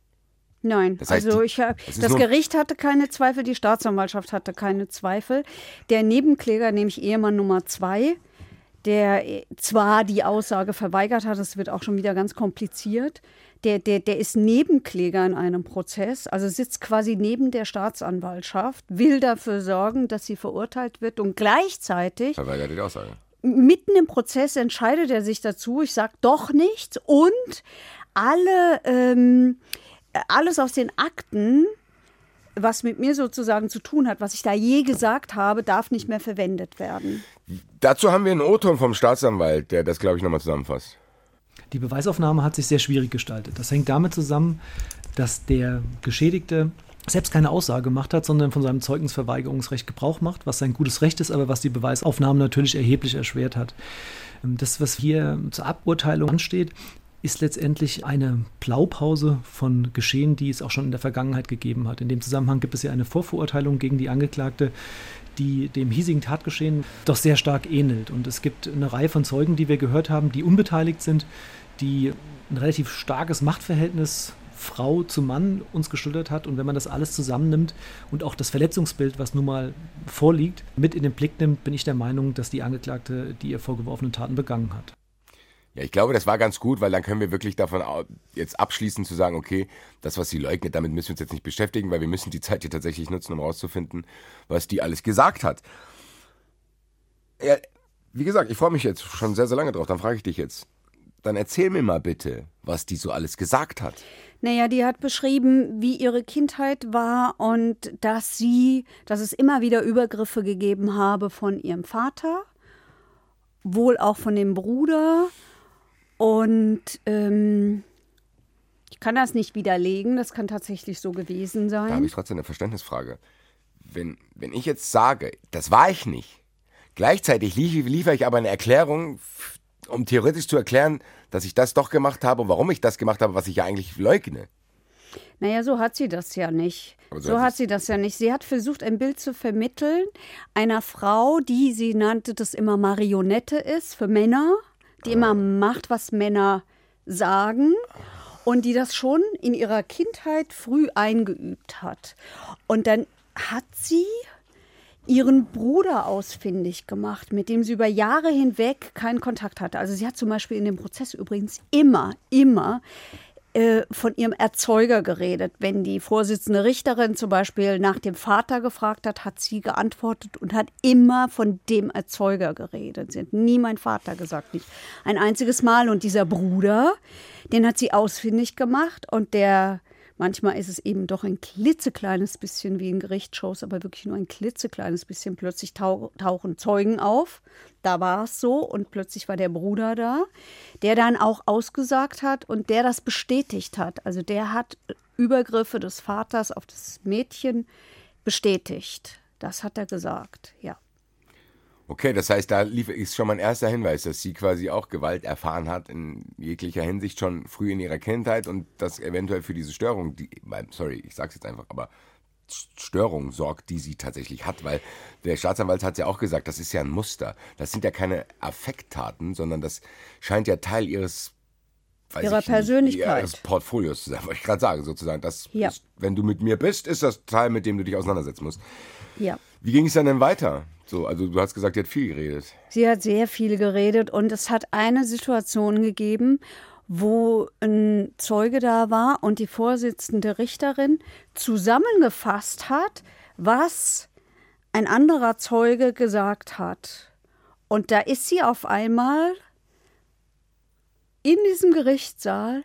[0.62, 4.88] Nein, das heißt, also ich das, das Gericht hatte keine Zweifel, die Staatsanwaltschaft hatte keine
[4.88, 5.44] Zweifel.
[5.88, 8.16] Der Nebenkläger, nämlich Ehemann Nummer zwei,
[8.84, 13.22] der äh, zwar die Aussage verweigert hat, das wird auch schon wieder ganz kompliziert,
[13.64, 19.20] der, der, der ist Nebenkläger in einem Prozess, also sitzt quasi neben der Staatsanwaltschaft, will
[19.20, 22.34] dafür sorgen, dass sie verurteilt wird und gleichzeitig.
[22.34, 23.10] Verweigert die Aussage.
[23.42, 27.62] Mitten im Prozess entscheidet er sich dazu, ich sage doch nichts und
[28.14, 28.80] alle.
[28.84, 29.58] Ähm,
[30.28, 31.66] alles aus den Akten,
[32.54, 36.08] was mit mir sozusagen zu tun hat, was ich da je gesagt habe, darf nicht
[36.08, 37.22] mehr verwendet werden.
[37.80, 40.96] Dazu haben wir einen O-Ton vom Staatsanwalt, der das, glaube ich, nochmal zusammenfasst.
[41.72, 43.58] Die Beweisaufnahme hat sich sehr schwierig gestaltet.
[43.58, 44.60] Das hängt damit zusammen,
[45.16, 46.70] dass der Geschädigte
[47.10, 51.20] selbst keine Aussage gemacht hat, sondern von seinem Zeugnisverweigerungsrecht Gebrauch macht, was sein gutes Recht
[51.20, 53.74] ist, aber was die Beweisaufnahme natürlich erheblich erschwert hat.
[54.44, 56.72] Ähm, das, was hier zur Aburteilung ansteht,
[57.22, 62.00] ist letztendlich eine Blaupause von Geschehen, die es auch schon in der Vergangenheit gegeben hat.
[62.00, 64.70] In dem Zusammenhang gibt es ja eine Vorverurteilung gegen die Angeklagte,
[65.38, 68.10] die dem hiesigen Tatgeschehen doch sehr stark ähnelt.
[68.10, 71.26] Und es gibt eine Reihe von Zeugen, die wir gehört haben, die unbeteiligt sind,
[71.80, 72.12] die
[72.50, 76.46] ein relativ starkes Machtverhältnis Frau zu Mann uns geschildert hat.
[76.46, 77.74] Und wenn man das alles zusammennimmt
[78.10, 79.72] und auch das Verletzungsbild, was nun mal
[80.06, 83.60] vorliegt, mit in den Blick nimmt, bin ich der Meinung, dass die Angeklagte die ihr
[83.60, 84.97] vorgeworfenen Taten begangen hat.
[85.78, 87.84] Ja, ich glaube, das war ganz gut, weil dann können wir wirklich davon
[88.34, 89.68] jetzt abschließen zu sagen, okay,
[90.00, 92.40] das, was sie leugnet, damit müssen wir uns jetzt nicht beschäftigen, weil wir müssen die
[92.40, 94.04] Zeit hier tatsächlich nutzen, um rauszufinden,
[94.48, 95.62] was die alles gesagt hat.
[97.40, 97.54] Ja,
[98.12, 99.86] wie gesagt, ich freue mich jetzt schon sehr, sehr lange drauf.
[99.86, 100.66] Dann frage ich dich jetzt,
[101.22, 103.94] dann erzähl mir mal bitte, was die so alles gesagt hat.
[104.40, 109.82] Naja, die hat beschrieben, wie ihre Kindheit war und dass sie, dass es immer wieder
[109.82, 112.42] Übergriffe gegeben habe von ihrem Vater,
[113.62, 115.28] wohl auch von dem Bruder.
[116.18, 117.82] Und ähm,
[118.90, 121.88] ich kann das nicht widerlegen, das kann tatsächlich so gewesen sein.
[121.88, 123.18] Da habe ich trotzdem eine Verständnisfrage.
[123.80, 126.42] Wenn, wenn ich jetzt sage, das war ich nicht,
[126.94, 129.18] gleichzeitig liefere ich aber eine Erklärung
[129.88, 133.20] um theoretisch zu erklären, dass ich das doch gemacht habe und warum ich das gemacht
[133.22, 134.48] habe, was ich ja eigentlich leugne.
[135.40, 136.96] Naja, so hat sie das ja nicht.
[137.10, 138.16] So, so hat sie das ja nicht.
[138.16, 140.04] Sie hat versucht, ein Bild zu vermitteln
[140.52, 144.56] einer Frau, die, sie nannte das immer Marionette ist für Männer,
[145.04, 146.62] die immer macht, was Männer
[147.06, 147.74] sagen
[148.44, 152.16] und die das schon in ihrer Kindheit früh eingeübt hat.
[152.66, 154.06] Und dann hat sie
[155.06, 159.78] ihren Bruder ausfindig gemacht, mit dem sie über Jahre hinweg keinen Kontakt hatte.
[159.78, 162.82] Also sie hat zum Beispiel in dem Prozess übrigens immer, immer
[163.58, 165.52] äh, von ihrem Erzeuger geredet.
[165.58, 170.52] Wenn die Vorsitzende Richterin zum Beispiel nach dem Vater gefragt hat, hat sie geantwortet und
[170.52, 173.10] hat immer von dem Erzeuger geredet.
[173.10, 174.64] Sie hat nie mein Vater gesagt, nicht
[175.04, 175.88] ein einziges Mal.
[175.88, 176.94] Und dieser Bruder,
[177.52, 179.80] den hat sie ausfindig gemacht und der
[180.18, 184.26] Manchmal ist es eben doch ein klitzekleines bisschen wie in Gerichtsshows, aber wirklich nur ein
[184.26, 185.36] klitzekleines bisschen.
[185.36, 187.40] Plötzlich tau tauchen Zeugen auf.
[187.82, 190.24] Da war es so und plötzlich war der Bruder da,
[190.82, 194.04] der dann auch ausgesagt hat und der das bestätigt hat.
[194.04, 194.76] Also der hat
[195.16, 197.66] Übergriffe des Vaters auf das Mädchen
[198.24, 199.20] bestätigt.
[199.38, 200.76] Das hat er gesagt, ja.
[201.90, 205.24] Okay, das heißt, da lief, ist schon mein erster Hinweis, dass sie quasi auch Gewalt
[205.24, 209.72] erfahren hat in jeglicher Hinsicht schon früh in ihrer Kindheit und das eventuell für diese
[209.72, 210.28] Störung, die,
[210.70, 211.88] sorry, ich sag's jetzt einfach, aber
[212.46, 214.80] Störung sorgt, die sie tatsächlich hat, weil
[215.24, 217.36] der Staatsanwalt hat ja auch gesagt, das ist ja ein Muster.
[217.56, 219.80] Das sind ja keine Affekttaten, sondern das
[220.20, 221.32] scheint ja Teil ihres
[222.20, 223.22] ihrer Persönlichkeit.
[223.22, 225.20] Ihres Portfolios zu sein, wollte ich gerade sagen, sozusagen.
[225.20, 225.68] Das ja.
[225.68, 228.60] ist, wenn du mit mir bist, ist das Teil, mit dem du dich auseinandersetzen musst.
[229.18, 229.38] Ja.
[229.60, 230.64] Wie ging es dann denn weiter?
[230.88, 232.54] So, also du hast gesagt, sie hat viel geredet.
[232.70, 236.40] Sie hat sehr viel geredet und es hat eine Situation gegeben,
[236.86, 240.98] wo ein Zeuge da war und die Vorsitzende Richterin
[241.34, 243.02] zusammengefasst hat,
[243.36, 244.08] was
[244.72, 247.12] ein anderer Zeuge gesagt hat.
[247.68, 249.34] Und da ist sie auf einmal
[251.22, 252.64] in diesem Gerichtssaal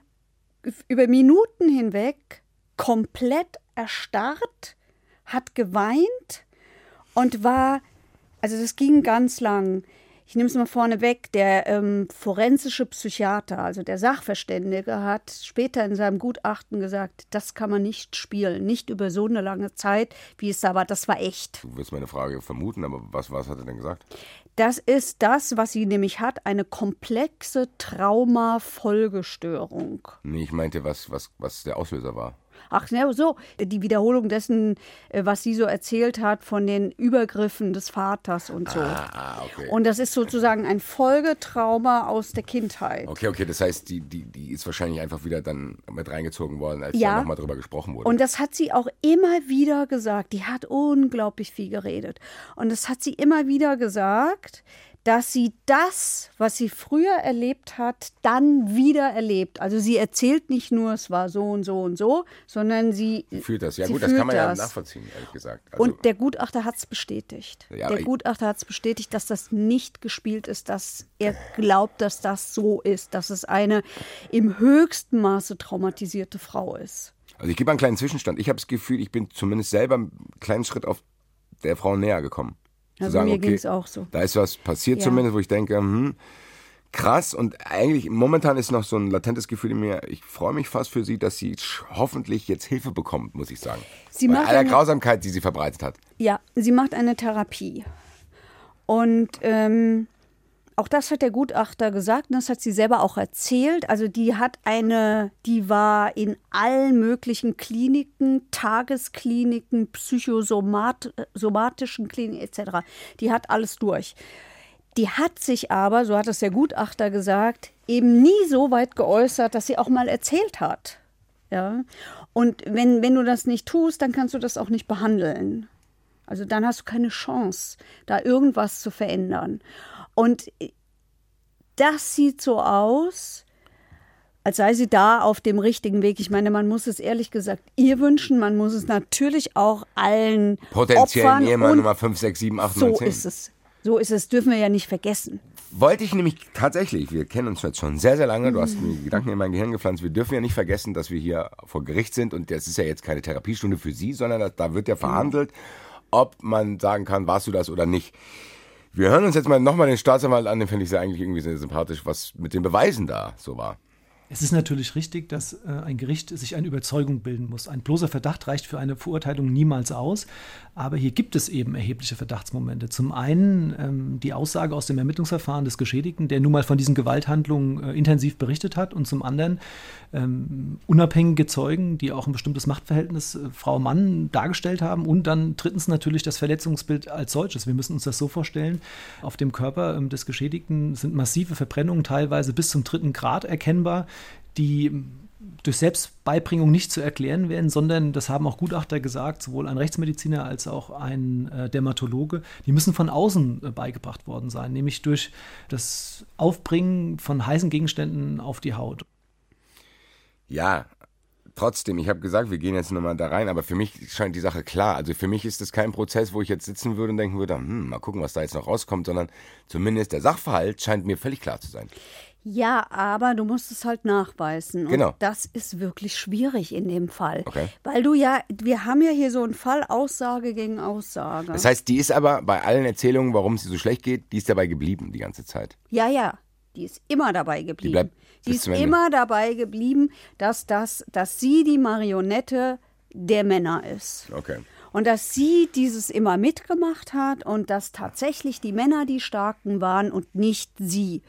[0.88, 2.42] über Minuten hinweg
[2.78, 4.78] komplett erstarrt,
[5.26, 6.46] hat geweint
[7.14, 7.82] und war
[8.44, 9.84] also das ging ganz lang.
[10.28, 11.32] Ich nehme es mal vorne weg.
[11.32, 17.70] Der ähm, forensische Psychiater, also der Sachverständige, hat später in seinem Gutachten gesagt, das kann
[17.70, 20.84] man nicht spielen, nicht über so eine lange Zeit, wie es da war.
[20.84, 21.64] Das war echt.
[21.64, 24.04] Du wirst meine Frage vermuten, aber was, was hat er denn gesagt?
[24.58, 30.06] Das ist das, was sie nämlich hat, eine komplexe Traumafolgestörung.
[30.24, 32.36] Nee, ich meinte, was, was, was der Auslöser war.
[32.70, 34.76] Ach, ja, so, die Wiederholung dessen,
[35.10, 38.80] äh, was sie so erzählt hat von den Übergriffen des Vaters und so.
[38.80, 39.70] Ah, ah, okay.
[39.70, 43.08] Und das ist sozusagen ein Folgetrauma aus der Kindheit.
[43.08, 46.84] Okay, okay, das heißt, die, die, die ist wahrscheinlich einfach wieder dann mit reingezogen worden,
[46.84, 47.12] als ja.
[47.12, 48.08] da nochmal drüber gesprochen wurde.
[48.08, 50.34] Und das hat sie auch immer wieder gesagt.
[50.34, 52.20] Die hat unglaublich viel geredet.
[52.56, 54.64] Und das hat sie immer wieder gesagt,
[55.04, 59.60] dass sie das, was sie früher erlebt hat, dann wieder erlebt.
[59.60, 63.62] Also sie erzählt nicht nur, es war so und so und so, sondern sie fühlt
[63.62, 63.78] das.
[63.78, 64.58] Ja gut, das kann man das.
[64.58, 65.74] ja nachvollziehen, ehrlich gesagt.
[65.74, 67.68] Also und der Gutachter hat es bestätigt.
[67.70, 72.22] Ja, der Gutachter hat es bestätigt, dass das nicht gespielt ist, dass er glaubt, dass
[72.22, 73.84] das so ist, dass es eine
[74.32, 77.14] im höchsten Maße traumatisierte Frau ist.
[77.38, 78.40] Also ich gebe einen kleinen Zwischenstand.
[78.40, 81.04] Ich habe das Gefühl, ich bin zumindest selber einen kleinen Schritt auf
[81.64, 82.56] der Frau näher gekommen.
[83.06, 84.08] Also sagen, mir okay, ging es auch so.
[84.12, 85.04] Da ist was passiert ja.
[85.06, 86.16] zumindest, wo ich denke, hm,
[86.92, 90.02] krass und eigentlich momentan ist noch so ein latentes Gefühl in mir.
[90.08, 91.56] Ich freue mich fast für sie, dass sie
[91.92, 93.82] hoffentlich jetzt Hilfe bekommt, muss ich sagen.
[94.12, 95.96] Sie Bei macht aller eine- Grausamkeit, die sie verbreitet hat.
[96.18, 97.84] Ja, sie macht eine Therapie.
[98.86, 100.08] Und ähm,
[100.76, 103.90] auch das hat der Gutachter gesagt und das hat sie selber auch erzählt.
[103.90, 112.86] Also die hat eine, die war in allen möglichen Kliniken, Tageskliniken, psychosomatischen Kliniken etc.
[113.20, 114.16] Die hat alles durch.
[114.98, 119.56] Die hat sich aber, so hat es der Gutachter gesagt, eben nie so weit geäußert,
[119.56, 121.00] dass sie auch mal erzählt hat.
[121.50, 121.84] Ja.
[122.34, 125.68] Und wenn, wenn du das nicht tust, dann kannst du das auch nicht behandeln.
[126.26, 129.62] Also dann hast du keine Chance, da irgendwas zu verändern.
[130.16, 130.52] Und
[131.76, 133.46] das sieht so aus,
[134.44, 136.20] als sei sie da auf dem richtigen Weg.
[136.20, 140.58] Ich meine, man muss es ehrlich gesagt ihr wünschen, man muss es natürlich auch allen
[140.72, 143.08] Potenziellen Ehemann Nummer 5, 6, 7, 8, so 9, 10.
[143.08, 143.52] ist es.
[143.84, 145.42] So ist es, dürfen wir ja nicht vergessen.
[145.72, 148.96] Wollte ich nämlich tatsächlich, wir kennen uns jetzt schon sehr, sehr lange, du hast mir
[149.04, 152.14] Gedanken in mein Gehirn gepflanzt, wir dürfen ja nicht vergessen, dass wir hier vor Gericht
[152.14, 155.52] sind und das ist ja jetzt keine Therapiestunde für Sie, sondern da wird ja verhandelt,
[156.12, 158.14] ob man sagen kann, warst du das oder nicht.
[158.96, 161.42] Wir hören uns jetzt mal nochmal den Staatsanwalt an, den finde ich sehr eigentlich irgendwie
[161.42, 163.80] sehr sympathisch, was mit den Beweisen da so war.
[164.34, 167.68] Es ist natürlich richtig, dass äh, ein Gericht sich eine Überzeugung bilden muss.
[167.68, 170.26] Ein bloßer Verdacht reicht für eine Verurteilung niemals aus.
[170.74, 172.90] Aber hier gibt es eben erhebliche Verdachtsmomente.
[172.90, 176.96] Zum einen ähm, die Aussage aus dem Ermittlungsverfahren des Geschädigten, der nun mal von diesen
[176.96, 178.96] Gewalthandlungen äh, intensiv berichtet hat.
[178.96, 179.60] Und zum anderen
[180.14, 185.06] ähm, unabhängige Zeugen, die auch ein bestimmtes Machtverhältnis äh, Frau-Mann dargestellt haben.
[185.06, 187.68] Und dann drittens natürlich das Verletzungsbild als solches.
[187.68, 188.82] Wir müssen uns das so vorstellen,
[189.22, 194.08] auf dem Körper ähm, des Geschädigten sind massive Verbrennungen, teilweise bis zum dritten Grad erkennbar
[194.58, 195.06] die
[195.64, 200.46] durch Selbstbeibringung nicht zu erklären werden, sondern das haben auch Gutachter gesagt, sowohl ein Rechtsmediziner
[200.46, 205.32] als auch ein äh, Dermatologe, die müssen von außen äh, beigebracht worden sein, nämlich durch
[205.70, 209.06] das Aufbringen von heißen Gegenständen auf die Haut.
[210.48, 210.86] Ja,
[211.56, 214.42] trotzdem, ich habe gesagt, wir gehen jetzt nochmal da rein, aber für mich scheint die
[214.42, 214.96] Sache klar.
[214.96, 217.56] Also für mich ist das kein Prozess, wo ich jetzt sitzen würde und denken würde,
[217.56, 219.30] hm, mal gucken, was da jetzt noch rauskommt, sondern
[219.68, 221.88] zumindest der Sachverhalt scheint mir völlig klar zu sein.
[222.44, 224.88] Ja, aber du musst es halt nachweisen.
[224.88, 225.10] Genau.
[225.10, 227.44] Und das ist wirklich schwierig in dem Fall.
[227.46, 227.68] Okay.
[227.84, 231.48] Weil du ja, wir haben ja hier so einen Fall Aussage gegen Aussage.
[231.48, 234.38] Das heißt, die ist aber bei allen Erzählungen, warum es ihr so schlecht geht, die
[234.38, 235.78] ist dabei geblieben die ganze Zeit.
[235.90, 236.38] Ja, ja.
[236.76, 237.92] Die ist immer dabei geblieben.
[237.92, 238.14] bleibt
[238.46, 242.80] Die ist immer dabei geblieben, dass, das, dass sie die Marionette
[243.14, 244.28] der Männer ist.
[244.34, 244.58] Okay.
[244.92, 250.12] Und dass sie dieses immer mitgemacht hat und dass tatsächlich die Männer die Starken waren
[250.12, 251.22] und nicht sie.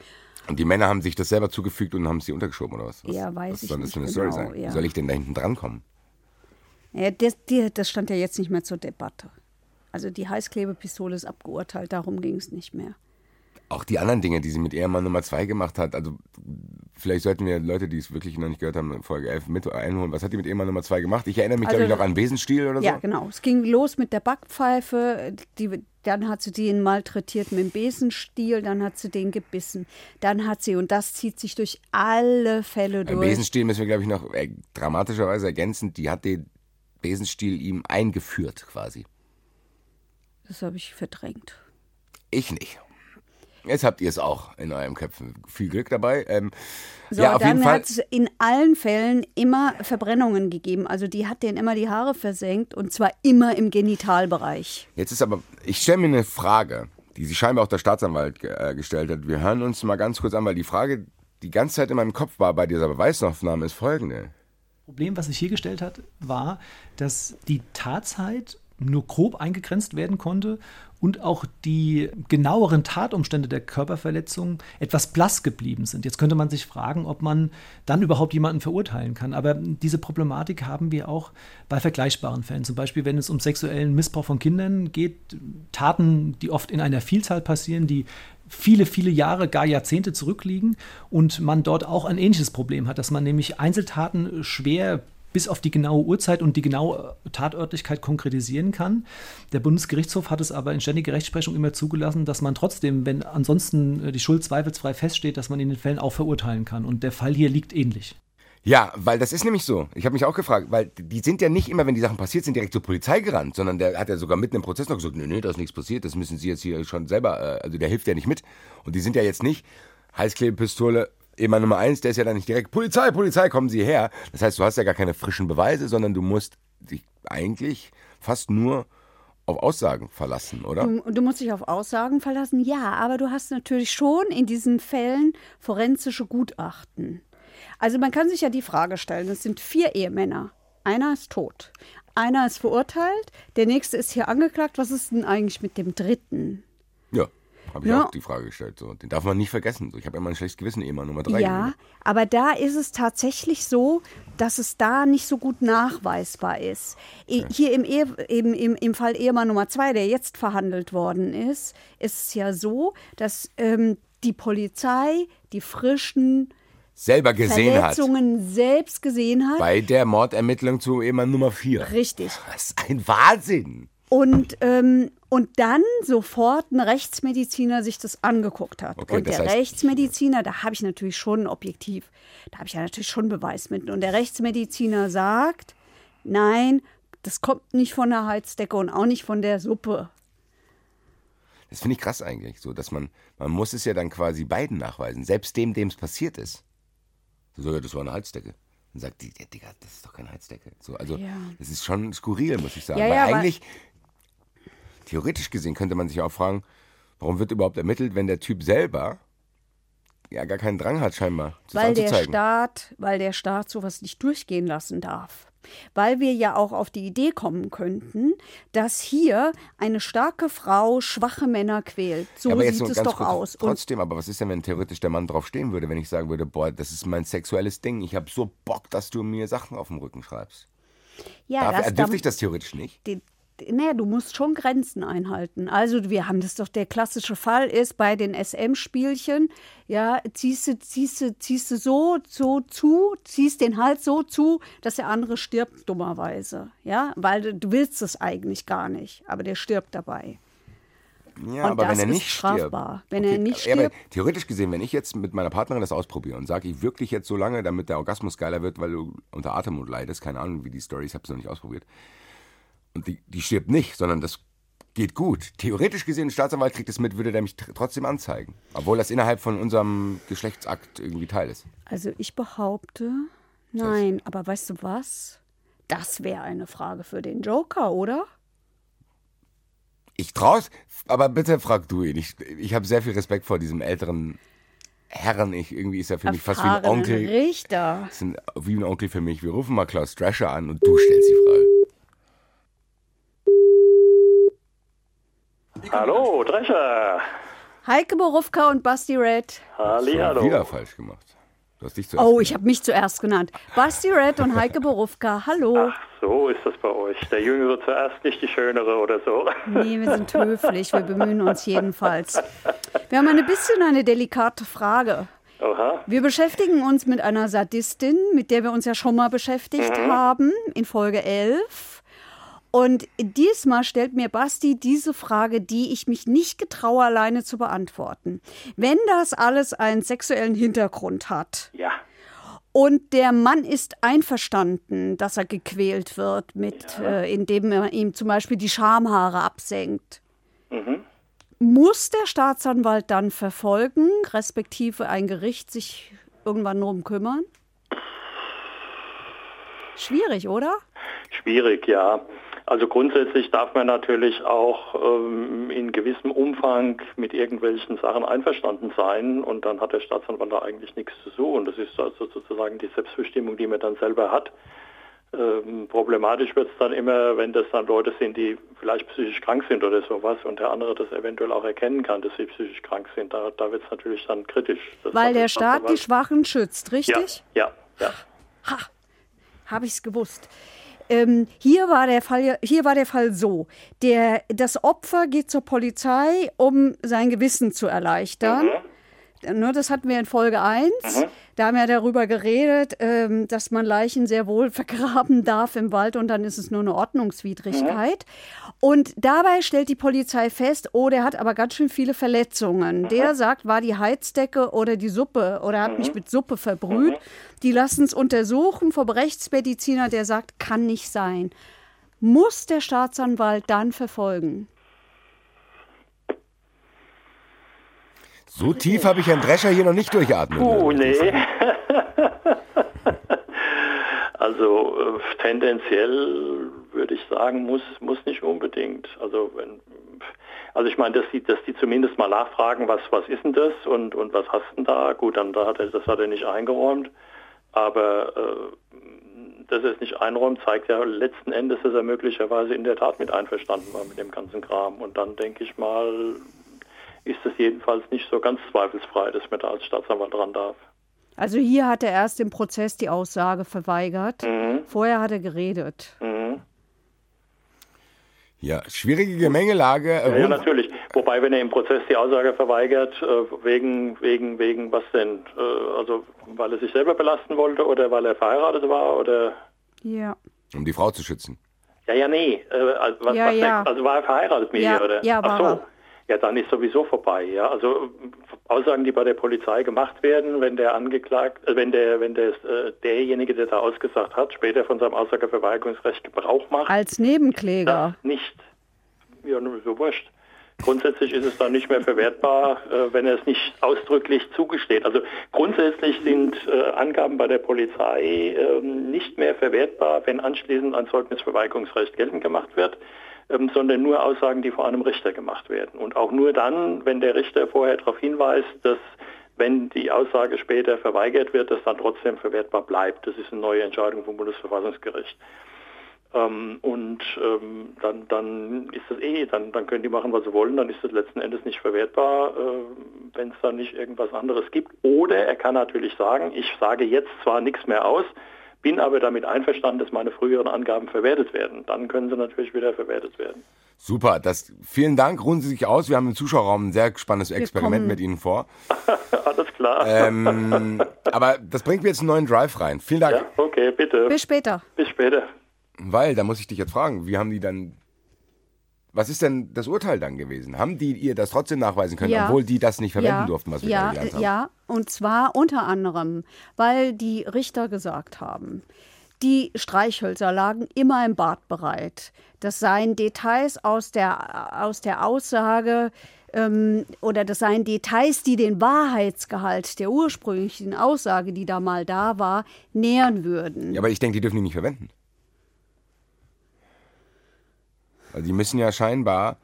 [0.49, 3.05] Und die Männer haben sich das selber zugefügt und haben es sie untergeschoben, oder was?
[3.05, 4.61] was Ja, weiß was ich soll das nicht für eine genau, Story sein?
[4.63, 4.69] ja.
[4.69, 5.83] Wie soll ich denn da hinten dran kommen?
[6.93, 7.37] Ja, das,
[7.75, 9.31] das stand ja jetzt nicht mehr zur Debatte.
[9.91, 12.95] Also die Heißklebepistole ist abgeurteilt, darum ging es nicht mehr.
[13.71, 16.19] Auch die anderen Dinge, die sie mit Ehemann Nummer 2 gemacht hat, also
[16.93, 19.73] vielleicht sollten wir Leute, die es wirklich noch nicht gehört haben, in Folge 11 mit
[19.73, 20.13] einholen.
[20.13, 21.27] Was hat die mit Ehemann Nummer 2 gemacht?
[21.27, 22.85] Ich erinnere mich, Also- glaube ich, noch an Besenstiel oder so.
[22.85, 23.27] Ja, genau.
[23.29, 25.71] Es ging los mit der Backpfeife, die,
[26.05, 29.87] dann hat sie den malträtiert mit dem Besenstiel, dann hat sie den gebissen,
[30.21, 33.29] dann hat sie, und das zieht sich durch alle Fälle Beim durch.
[33.29, 36.47] Besenstiel müssen wir, glaube ich, noch äh, dramatischerweise ergänzen, die hat den
[37.01, 39.05] Besenstiel ihm eingeführt quasi.
[40.47, 41.59] Das habe ich verdrängt.
[42.31, 42.79] Ich nicht.
[43.67, 45.35] Jetzt habt ihr es auch in eurem Köpfen.
[45.47, 46.25] Viel Glück dabei.
[46.29, 46.51] Ähm,
[47.11, 47.75] So, ja, auf dann jeden Fall.
[47.75, 50.87] hat es in allen Fällen immer Verbrennungen gegeben.
[50.87, 54.89] Also die hat denen immer die Haare versenkt und zwar immer im Genitalbereich.
[54.97, 58.75] Jetzt ist aber, ich stelle mir eine Frage, die sich scheinbar auch der Staatsanwalt äh,
[58.75, 59.27] gestellt hat.
[59.29, 61.07] Wir hören uns mal ganz kurz an, weil die Frage
[61.43, 64.31] die ganze Zeit in meinem Kopf war bei dieser Beweisaufnahme ist folgende.
[64.87, 66.59] Problem, was sich hier gestellt hat, war,
[66.97, 70.59] dass die Tatzeit nur grob eingegrenzt werden konnte
[71.05, 76.07] und auch die genaueren Tatumstände der Körperverletzung etwas blass geblieben sind.
[76.07, 77.51] Jetzt könnte man sich fragen, ob man
[77.85, 79.35] dann überhaupt jemanden verurteilen kann.
[79.35, 81.33] Aber diese Problematik haben wir auch
[81.69, 82.65] bei vergleichbaren Fällen.
[82.65, 85.19] Zum Beispiel, wenn es um sexuellen Missbrauch von Kindern geht,
[85.73, 88.07] Taten, die oft in einer Vielzahl passieren, die
[88.49, 90.79] viele, viele Jahre, gar Jahrzehnte zurückliegen
[91.11, 95.03] und man dort auch ein ähnliches Problem hat, dass man nämlich Einzeltaten schwer
[95.35, 99.05] bis auf die genaue Uhrzeit und die genaue Tatörtlichkeit konkretisieren kann.
[99.53, 104.03] Der Bundesgerichtshof hat es aber in ständiger Rechtsprechung immer zugelassen, dass man trotzdem, wenn ansonsten
[104.03, 106.85] äh, die Schuld zweifelsfrei feststeht, dass man in den Fällen auch verurteilen kann.
[106.85, 108.17] Und der Fall hier liegt ähnlich.
[108.63, 109.89] Ja, weil das ist nämlich so.
[109.95, 112.45] Ich habe mich auch gefragt, weil die sind ja nicht immer, wenn die Sachen passiert
[112.45, 115.17] sind, direkt zur Polizei gerannt, sondern der hat ja sogar mitten im Prozess noch gesagt,
[115.17, 117.77] nee, nee, da ist nichts passiert, das müssen Sie jetzt hier schon selber, äh, also
[117.77, 118.43] der hilft ja nicht mit.
[118.85, 119.67] Und die sind ja jetzt nicht
[120.17, 124.11] Heißklebepistole, immer Nummer eins, der ist ja dann nicht direkt, Polizei, Polizei, kommen Sie her.
[124.33, 128.51] Das heißt, du hast ja gar keine frischen Beweise, sondern du musst dich eigentlich fast
[128.51, 128.87] nur
[129.47, 130.85] auf Aussagen verlassen, oder?
[130.85, 134.81] Du, du, musst dich auf Aussagen verlassen, ja, aber du hast natürlich schon in diesen
[134.81, 137.21] Fällen forensische Gutachten.
[137.79, 140.53] Also man kann sich ja die Frage stellen, es sind vier Ehemänner.
[140.83, 141.73] Einer ist tot,
[142.15, 144.79] einer ist verurteilt, der nächste ist hier angeklagt.
[144.79, 146.63] Was ist denn eigentlich mit dem dritten?
[147.75, 148.05] Habe ich Ja.
[148.05, 148.79] auch die Frage gestellt.
[148.79, 148.95] So.
[148.95, 149.91] Den darf man nicht vergessen.
[149.91, 151.41] So, ich habe immer ein schlechtes Gewissen, Ehemann Nummer drei.
[151.41, 154.01] Ja, aber da ist es tatsächlich so,
[154.37, 156.97] dass es da nicht so gut nachweisbar ist.
[157.29, 161.35] I- Hier im, Ehe, im, im, im Fall Ehemann Nummer zwei, der jetzt verhandelt worden
[161.35, 166.55] ist, ist es ja so, dass ähm, die Polizei die frischen
[166.97, 167.97] Selber gesehen hat.
[167.97, 169.59] Verletzungen selbst gesehen hat.
[169.59, 171.91] Bei der Mordermittlung zu Ehemann Nummer vier.
[171.91, 172.31] Richtig.
[172.53, 173.89] Das ist ein Wahnsinn.
[174.15, 178.97] Und, ähm, und dann sofort ein Rechtsmediziner sich das angeguckt hat.
[178.99, 182.11] Okay, und der heißt- Rechtsmediziner, da habe ich natürlich schon objektiv,
[182.53, 183.91] da habe ich ja natürlich schon Beweismittel.
[183.91, 185.75] Und der Rechtsmediziner sagt,
[186.23, 186.81] nein,
[187.23, 190.11] das kommt nicht von der Heizdecke und auch nicht von der Suppe.
[191.71, 194.77] Das finde ich krass eigentlich, so dass man, man muss es ja dann quasi beiden
[194.79, 196.63] nachweisen, selbst dem, dem es passiert ist.
[197.57, 198.55] So, ja, das war eine Heizdecke.
[198.93, 200.71] Dann sagt die, ja, Digga, das ist doch keine Heizdecke.
[200.81, 201.37] So, also, Ja.
[201.59, 203.01] das ist schon skurril, muss ich sagen.
[203.01, 203.61] Ja, Weil eigentlich,
[205.05, 206.63] theoretisch gesehen, könnte man sich auch fragen,
[207.19, 209.19] warum wird überhaupt ermittelt, wenn der Typ selber
[210.31, 212.13] ja gar keinen Drang hat, scheinbar, Weil der.
[212.15, 215.47] Staat, weil der Staat sowas nicht durchgehen lassen darf.
[215.95, 218.35] Weil wir ja auch auf die Idee kommen könnten,
[218.73, 222.29] dass hier eine starke Frau schwache Männer quält.
[222.37, 223.57] So Ja, sieht es doch kurz, aus.
[223.59, 226.29] Trotzdem, aber was ist denn, wenn theoretisch der Mann drauf stehen würde, wenn ich sagen
[226.29, 229.79] würde, boah, das ist mein sexuelles Ding, ich habe so Bock, dass du mir Sachen
[229.79, 230.69] auf dem Rücken schreibst.
[231.47, 233.01] ja, Darf, das, er, dürfte ich das theoretisch nicht?
[233.71, 235.69] Naja, du musst schon Grenzen einhalten.
[235.69, 239.49] Also wir haben das doch, der klassische Fall ist bei den SM-Spielchen,
[239.87, 244.61] ja, ziehst du, ziehst du, ziehst du so, so zu, ziehst den Hals so zu,
[244.81, 246.71] dass der andere stirbt, dummerweise.
[246.83, 250.39] Ja, weil du, du willst es eigentlich gar nicht, aber der stirbt dabei.
[251.53, 252.99] Ja, Und aber das wenn er nicht strafbar.
[253.07, 253.13] stirbt.
[253.13, 256.39] Wenn er nicht ja, stirbt- theoretisch gesehen, wenn ich jetzt mit meiner Partnerin das ausprobiere
[256.39, 259.55] und sage, ich wirklich jetzt so lange, damit der Orgasmus geiler wird, weil du unter
[259.57, 261.85] Atemnot leidest, keine Ahnung, wie die Story ist, ich habe es noch nicht ausprobiert.
[262.95, 264.39] Und die, die stirbt nicht, sondern das
[264.95, 265.53] geht gut.
[265.59, 268.55] Theoretisch gesehen, ein Staatsanwalt kriegt es mit, würde der mich tr- trotzdem anzeigen.
[268.75, 271.65] Obwohl das innerhalb von unserem Geschlechtsakt irgendwie Teil ist.
[271.87, 273.11] Also ich behaupte,
[273.73, 275.41] nein, aber weißt du was?
[275.89, 278.27] Das wäre eine Frage für den Joker, oder?
[280.17, 280.71] Ich trau's,
[281.09, 282.17] aber bitte frag du ihn.
[282.17, 284.39] Ich, ich habe sehr viel Respekt vor diesem älteren
[285.09, 285.53] Herren.
[285.53, 287.29] Ich, irgendwie ist er für mich fast wie ein Onkel.
[287.29, 288.05] Richter.
[288.07, 289.43] Das sind wie ein Onkel für mich.
[289.43, 291.65] Wir rufen mal Klaus Drescher an und du stellst die Frage.
[295.93, 297.21] Hallo, Drescher.
[297.87, 299.61] Heike Borufka und Basti Red.
[299.77, 300.45] Hallihallo.
[300.45, 301.25] Wieder falsch gemacht.
[301.79, 302.27] Du hast dich zuerst.
[302.27, 303.53] Oh, ich habe mich zuerst genannt.
[303.75, 305.43] Basti Red und Heike Borufka.
[305.47, 305.91] Hallo.
[305.91, 307.19] Ach, so ist das bei euch.
[307.31, 309.47] Der Jüngere zuerst, nicht die Schönere oder so.
[309.67, 310.93] Nee, wir sind höflich.
[310.93, 312.43] Wir bemühen uns jedenfalls.
[313.11, 315.27] Wir haben ein bisschen eine delikate Frage.
[315.61, 316.01] Oha.
[316.07, 320.53] Wir beschäftigen uns mit einer Sadistin, mit der wir uns ja schon mal beschäftigt haben,
[320.75, 321.94] in Folge 11.
[322.75, 328.41] Und diesmal stellt mir Basti diese Frage, die ich mich nicht getraue, alleine zu beantworten.
[328.75, 331.93] Wenn das alles einen sexuellen Hintergrund hat Ja.
[332.73, 338.27] und der Mann ist einverstanden, dass er gequält wird, mit, äh, indem er ihm zum
[338.27, 340.21] Beispiel die Schamhaare absenkt,
[341.61, 346.13] muss der Staatsanwalt dann verfolgen, respektive ein Gericht sich
[346.45, 347.45] irgendwann drum kümmern?
[349.95, 350.77] Schwierig, oder?
[351.31, 352.21] Schwierig, ja.
[352.67, 359.45] Also grundsätzlich darf man natürlich auch ähm, in gewissem Umfang mit irgendwelchen Sachen einverstanden sein
[359.45, 361.67] und dann hat der Staatsanwalt da eigentlich nichts zu suchen.
[361.67, 364.51] Das ist also sozusagen die Selbstbestimmung, die man dann selber hat.
[365.35, 369.65] Ähm, problematisch wird es dann immer, wenn das dann Leute sind, die vielleicht psychisch krank
[369.69, 373.09] sind oder sowas und der andere das eventuell auch erkennen kann, dass sie psychisch krank
[373.15, 373.35] sind.
[373.35, 374.81] Da, da wird es natürlich dann kritisch.
[375.03, 377.43] Das Weil der Staat die Schwachen schützt, richtig?
[377.55, 378.13] Ja, ja, ja.
[378.71, 378.79] Ha,
[379.67, 380.49] habe ich es gewusst.
[381.09, 383.67] Ähm, hier, war der Fall, hier war der Fall so.
[384.03, 388.69] Der, das Opfer geht zur Polizei, um sein Gewissen zu erleichtern.
[389.53, 390.93] Ne, das hatten wir in Folge 1.
[391.57, 396.17] Da haben wir darüber geredet, ähm, dass man Leichen sehr wohl vergraben darf im Wald
[396.17, 398.27] und dann ist es nur eine Ordnungswidrigkeit.
[398.81, 403.09] Und dabei stellt die Polizei fest, oh, der hat aber ganz schön viele Verletzungen.
[403.09, 407.17] Der sagt, war die Heizdecke oder die Suppe oder hat mich mit Suppe verbrüht.
[407.63, 411.51] Die lassen es untersuchen vom Rechtsmediziner, der sagt, kann nicht sein.
[412.21, 414.69] Muss der Staatsanwalt dann verfolgen?
[418.57, 420.61] So tief habe ich Herrn Drescher hier noch nicht durchatmen.
[420.61, 421.19] Oh, nee.
[424.35, 429.09] also äh, tendenziell würde ich sagen, muss, muss nicht unbedingt.
[429.21, 429.81] Also wenn,
[430.73, 433.73] also ich meine, dass die, dass die zumindest mal nachfragen, was, was ist denn das
[433.87, 435.15] und, und was hast du denn da?
[435.15, 437.11] Gut, dann da hat er, das hat er nicht eingeräumt.
[437.73, 438.97] Aber äh,
[439.67, 443.19] dass er es nicht einräumt, zeigt ja letzten Endes, dass er möglicherweise in der Tat
[443.19, 445.03] mit einverstanden war mit dem ganzen Kram.
[445.03, 446.37] Und dann denke ich mal,
[447.25, 450.77] ist es jedenfalls nicht so ganz zweifelsfrei, dass man da als Staatsanwalt dran darf.
[451.37, 454.43] Also hier hat er erst im Prozess die Aussage verweigert.
[454.43, 454.85] Mhm.
[454.87, 456.17] Vorher hat er geredet.
[456.21, 456.61] Mhm.
[458.61, 460.11] Ja, schwierige Gemengelage.
[460.11, 460.91] Ja, ja, natürlich.
[461.13, 463.27] Wobei, wenn er im Prozess die Aussage verweigert, äh,
[463.63, 465.45] wegen, wegen, wegen was denn?
[465.57, 469.53] Äh, also, weil er sich selber belasten wollte oder weil er verheiratet war oder?
[470.03, 470.35] Ja.
[470.75, 471.59] Um die Frau zu schützen.
[472.07, 472.65] Ja, ja, nee.
[472.71, 473.83] Äh, also, was, ja, was ja.
[473.83, 475.25] Der, also war er verheiratet mit ja, ihr, oder?
[475.25, 475.81] Ja, war Ach so.
[476.27, 477.45] Ja, dann ist sowieso vorbei.
[477.45, 478.09] Ja, also
[478.69, 482.51] Aussagen, die bei der Polizei gemacht werden, wenn der angeklagt, äh, wenn der, wenn der
[482.65, 488.57] äh, derjenige, der da ausgesagt hat, später von seinem Aussageverweigerungsrecht Gebrauch macht, als Nebenkläger nicht.
[489.45, 490.31] Ja, nur so wurscht.
[490.83, 495.05] Grundsätzlich ist es dann nicht mehr verwertbar, äh, wenn er es nicht ausdrücklich zugesteht.
[495.05, 495.21] Also
[495.53, 502.17] grundsätzlich sind äh, Angaben bei der Polizei äh, nicht mehr verwertbar, wenn anschließend ein Zeugnisverweigerungsrecht
[502.17, 502.97] geltend gemacht wird
[503.51, 505.99] ähm, sondern nur Aussagen, die vor einem Richter gemacht werden.
[505.99, 508.99] Und auch nur dann, wenn der Richter vorher darauf hinweist, dass
[509.57, 513.27] wenn die Aussage später verweigert wird, das dann trotzdem verwertbar bleibt.
[513.27, 515.37] Das ist eine neue Entscheidung vom Bundesverfassungsgericht.
[516.35, 520.53] Ähm, und ähm, dann, dann ist das eh, dann, dann können die machen, was sie
[520.53, 524.69] wollen, dann ist das letzten Endes nicht verwertbar, äh, wenn es dann nicht irgendwas anderes
[524.73, 524.93] gibt.
[525.03, 528.25] Oder er kann natürlich sagen, ich sage jetzt zwar nichts mehr aus,
[528.85, 531.85] bin aber damit einverstanden, dass meine früheren Angaben verwertet werden.
[531.87, 533.65] Dann können sie natürlich wieder verwertet werden.
[533.97, 536.11] Super, das, vielen Dank, ruhen Sie sich aus.
[536.11, 538.67] Wir haben im Zuschauerraum ein sehr spannendes Experiment mit Ihnen vor.
[539.45, 540.07] Alles klar.
[540.07, 543.01] Ähm, aber das bringt mir jetzt einen neuen Drive rein.
[543.01, 543.37] Vielen Dank.
[543.37, 544.29] Ja, okay, bitte.
[544.29, 544.83] Bis später.
[544.97, 545.45] Bis später.
[545.99, 547.97] Weil, da muss ich dich jetzt fragen, wie haben die dann
[549.15, 550.77] was ist denn das Urteil dann gewesen?
[550.77, 552.47] Haben die ihr das trotzdem nachweisen können, Ja.
[552.47, 554.43] obwohl die das nicht verwenden ja, durften, was wir ja, gelernt haben?
[554.43, 556.45] Ja, und zwar unter anderem,
[556.77, 558.83] weil die Richter gesagt haben,
[559.43, 562.33] die Streichhölzer lagen immer im Bad bereit.
[562.61, 566.11] Das seien Details aus der, aus der Aussage
[566.53, 572.39] ähm, oder das seien Details, die den Wahrheitsgehalt der ursprünglichen Aussage, die da mal da
[572.39, 573.95] war, nähern würden.
[573.95, 575.09] Ja, aber ich denke, die dürfen die nicht verwenden.
[578.24, 579.57] Also die müssen ja scheinbar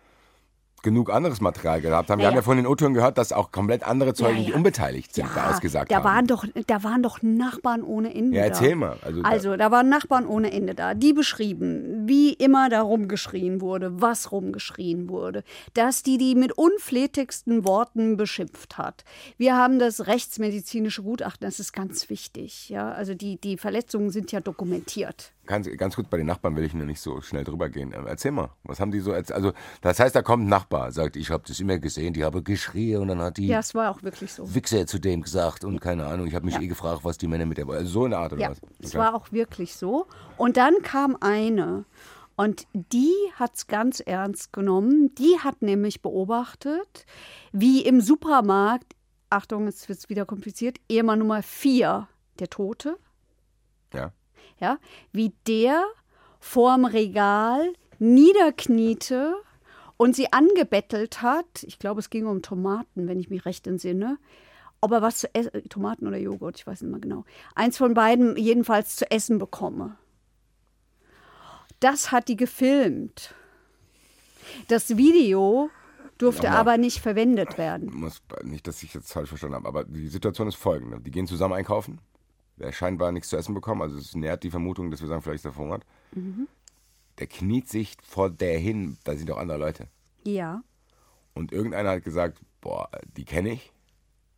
[0.82, 2.20] genug anderes Material gehabt haben.
[2.20, 2.28] Wir Naja.
[2.30, 4.56] haben ja von den O-Tönen gehört, dass auch komplett andere Zeugen, Ja, die ja.
[4.56, 6.04] unbeteiligt sind, da Ja, ausgesagt da haben.
[6.04, 8.34] Waren doch, da waren doch Nachbarn ohne Ende.
[8.38, 8.48] Ja, da.
[8.48, 8.96] erzähl mal.
[9.02, 14.00] Also, Also, da waren Nachbarn ohne Ende da, die beschrieben, wie immer da rumgeschrien wurde,
[14.00, 19.04] was rumgeschrien wurde, dass die die mit unflätigsten Worten beschimpft hat.
[19.36, 22.70] Wir haben das rechtsmedizinische Gutachten, das ist ganz wichtig.
[22.70, 22.90] Ja?
[22.92, 25.32] Also die, die Verletzungen sind ja dokumentiert.
[25.50, 27.92] Ganz, ganz gut, bei den Nachbarn will ich nur nicht so schnell drüber gehen.
[27.92, 29.36] Ähm, Erzähl mal, was haben die so erzählt?
[29.36, 32.42] Also, das heißt, da kommt ein Nachbar, sagt, ich habe das immer gesehen, die habe
[32.42, 34.54] geschrien und dann hat die Ja, es war auch wirklich so.
[34.54, 36.60] Wichser zu dem gesagt und keine Ahnung, ich habe mich Ja.
[36.62, 37.68] eh gefragt, was die Männer mit der.
[37.68, 38.60] Also so eine Art oder Ja, was?
[38.78, 38.98] es Okay.
[38.98, 40.06] war auch wirklich so.
[40.38, 41.84] Und dann kam eine
[42.36, 45.14] und die hat es ganz ernst genommen.
[45.16, 47.04] Die hat nämlich beobachtet,
[47.52, 48.94] wie im Supermarkt,
[49.28, 52.08] Achtung, jetzt wird es wieder kompliziert, Ehemann Nummer 4,
[52.38, 52.96] der Tote,
[53.92, 54.12] Ja.
[54.60, 54.78] Ja,
[55.12, 55.84] wie der
[56.38, 59.34] vorm Regal niederkniete
[59.96, 61.62] und sie angebettelt hat.
[61.62, 64.18] Ich glaube, es ging um Tomaten, wenn ich mich recht entsinne.
[64.80, 67.24] Ob er was zu essen, Tomaten oder Joghurt, ich weiß nicht mehr genau.
[67.54, 69.96] Eins von beiden jedenfalls zu essen bekomme.
[71.80, 73.34] Das hat die gefilmt.
[74.68, 75.70] Das Video
[76.16, 76.60] durfte Nochmal.
[76.60, 77.90] aber nicht verwendet werden.
[77.92, 81.00] Muss, nicht, dass ich jetzt falsch verstanden habe, aber die Situation ist folgende.
[81.00, 82.00] Die gehen zusammen einkaufen.
[82.60, 85.40] Der scheinbar nichts zu essen bekommen, also es nährt die Vermutung, dass wir sagen, vielleicht
[85.40, 85.84] ist er verhungert.
[86.12, 86.46] Mhm.
[87.18, 89.88] Der kniet sich vor der hin, da sind auch andere Leute.
[90.24, 90.62] Ja.
[91.34, 93.72] Und irgendeiner hat gesagt, boah, die kenne ich.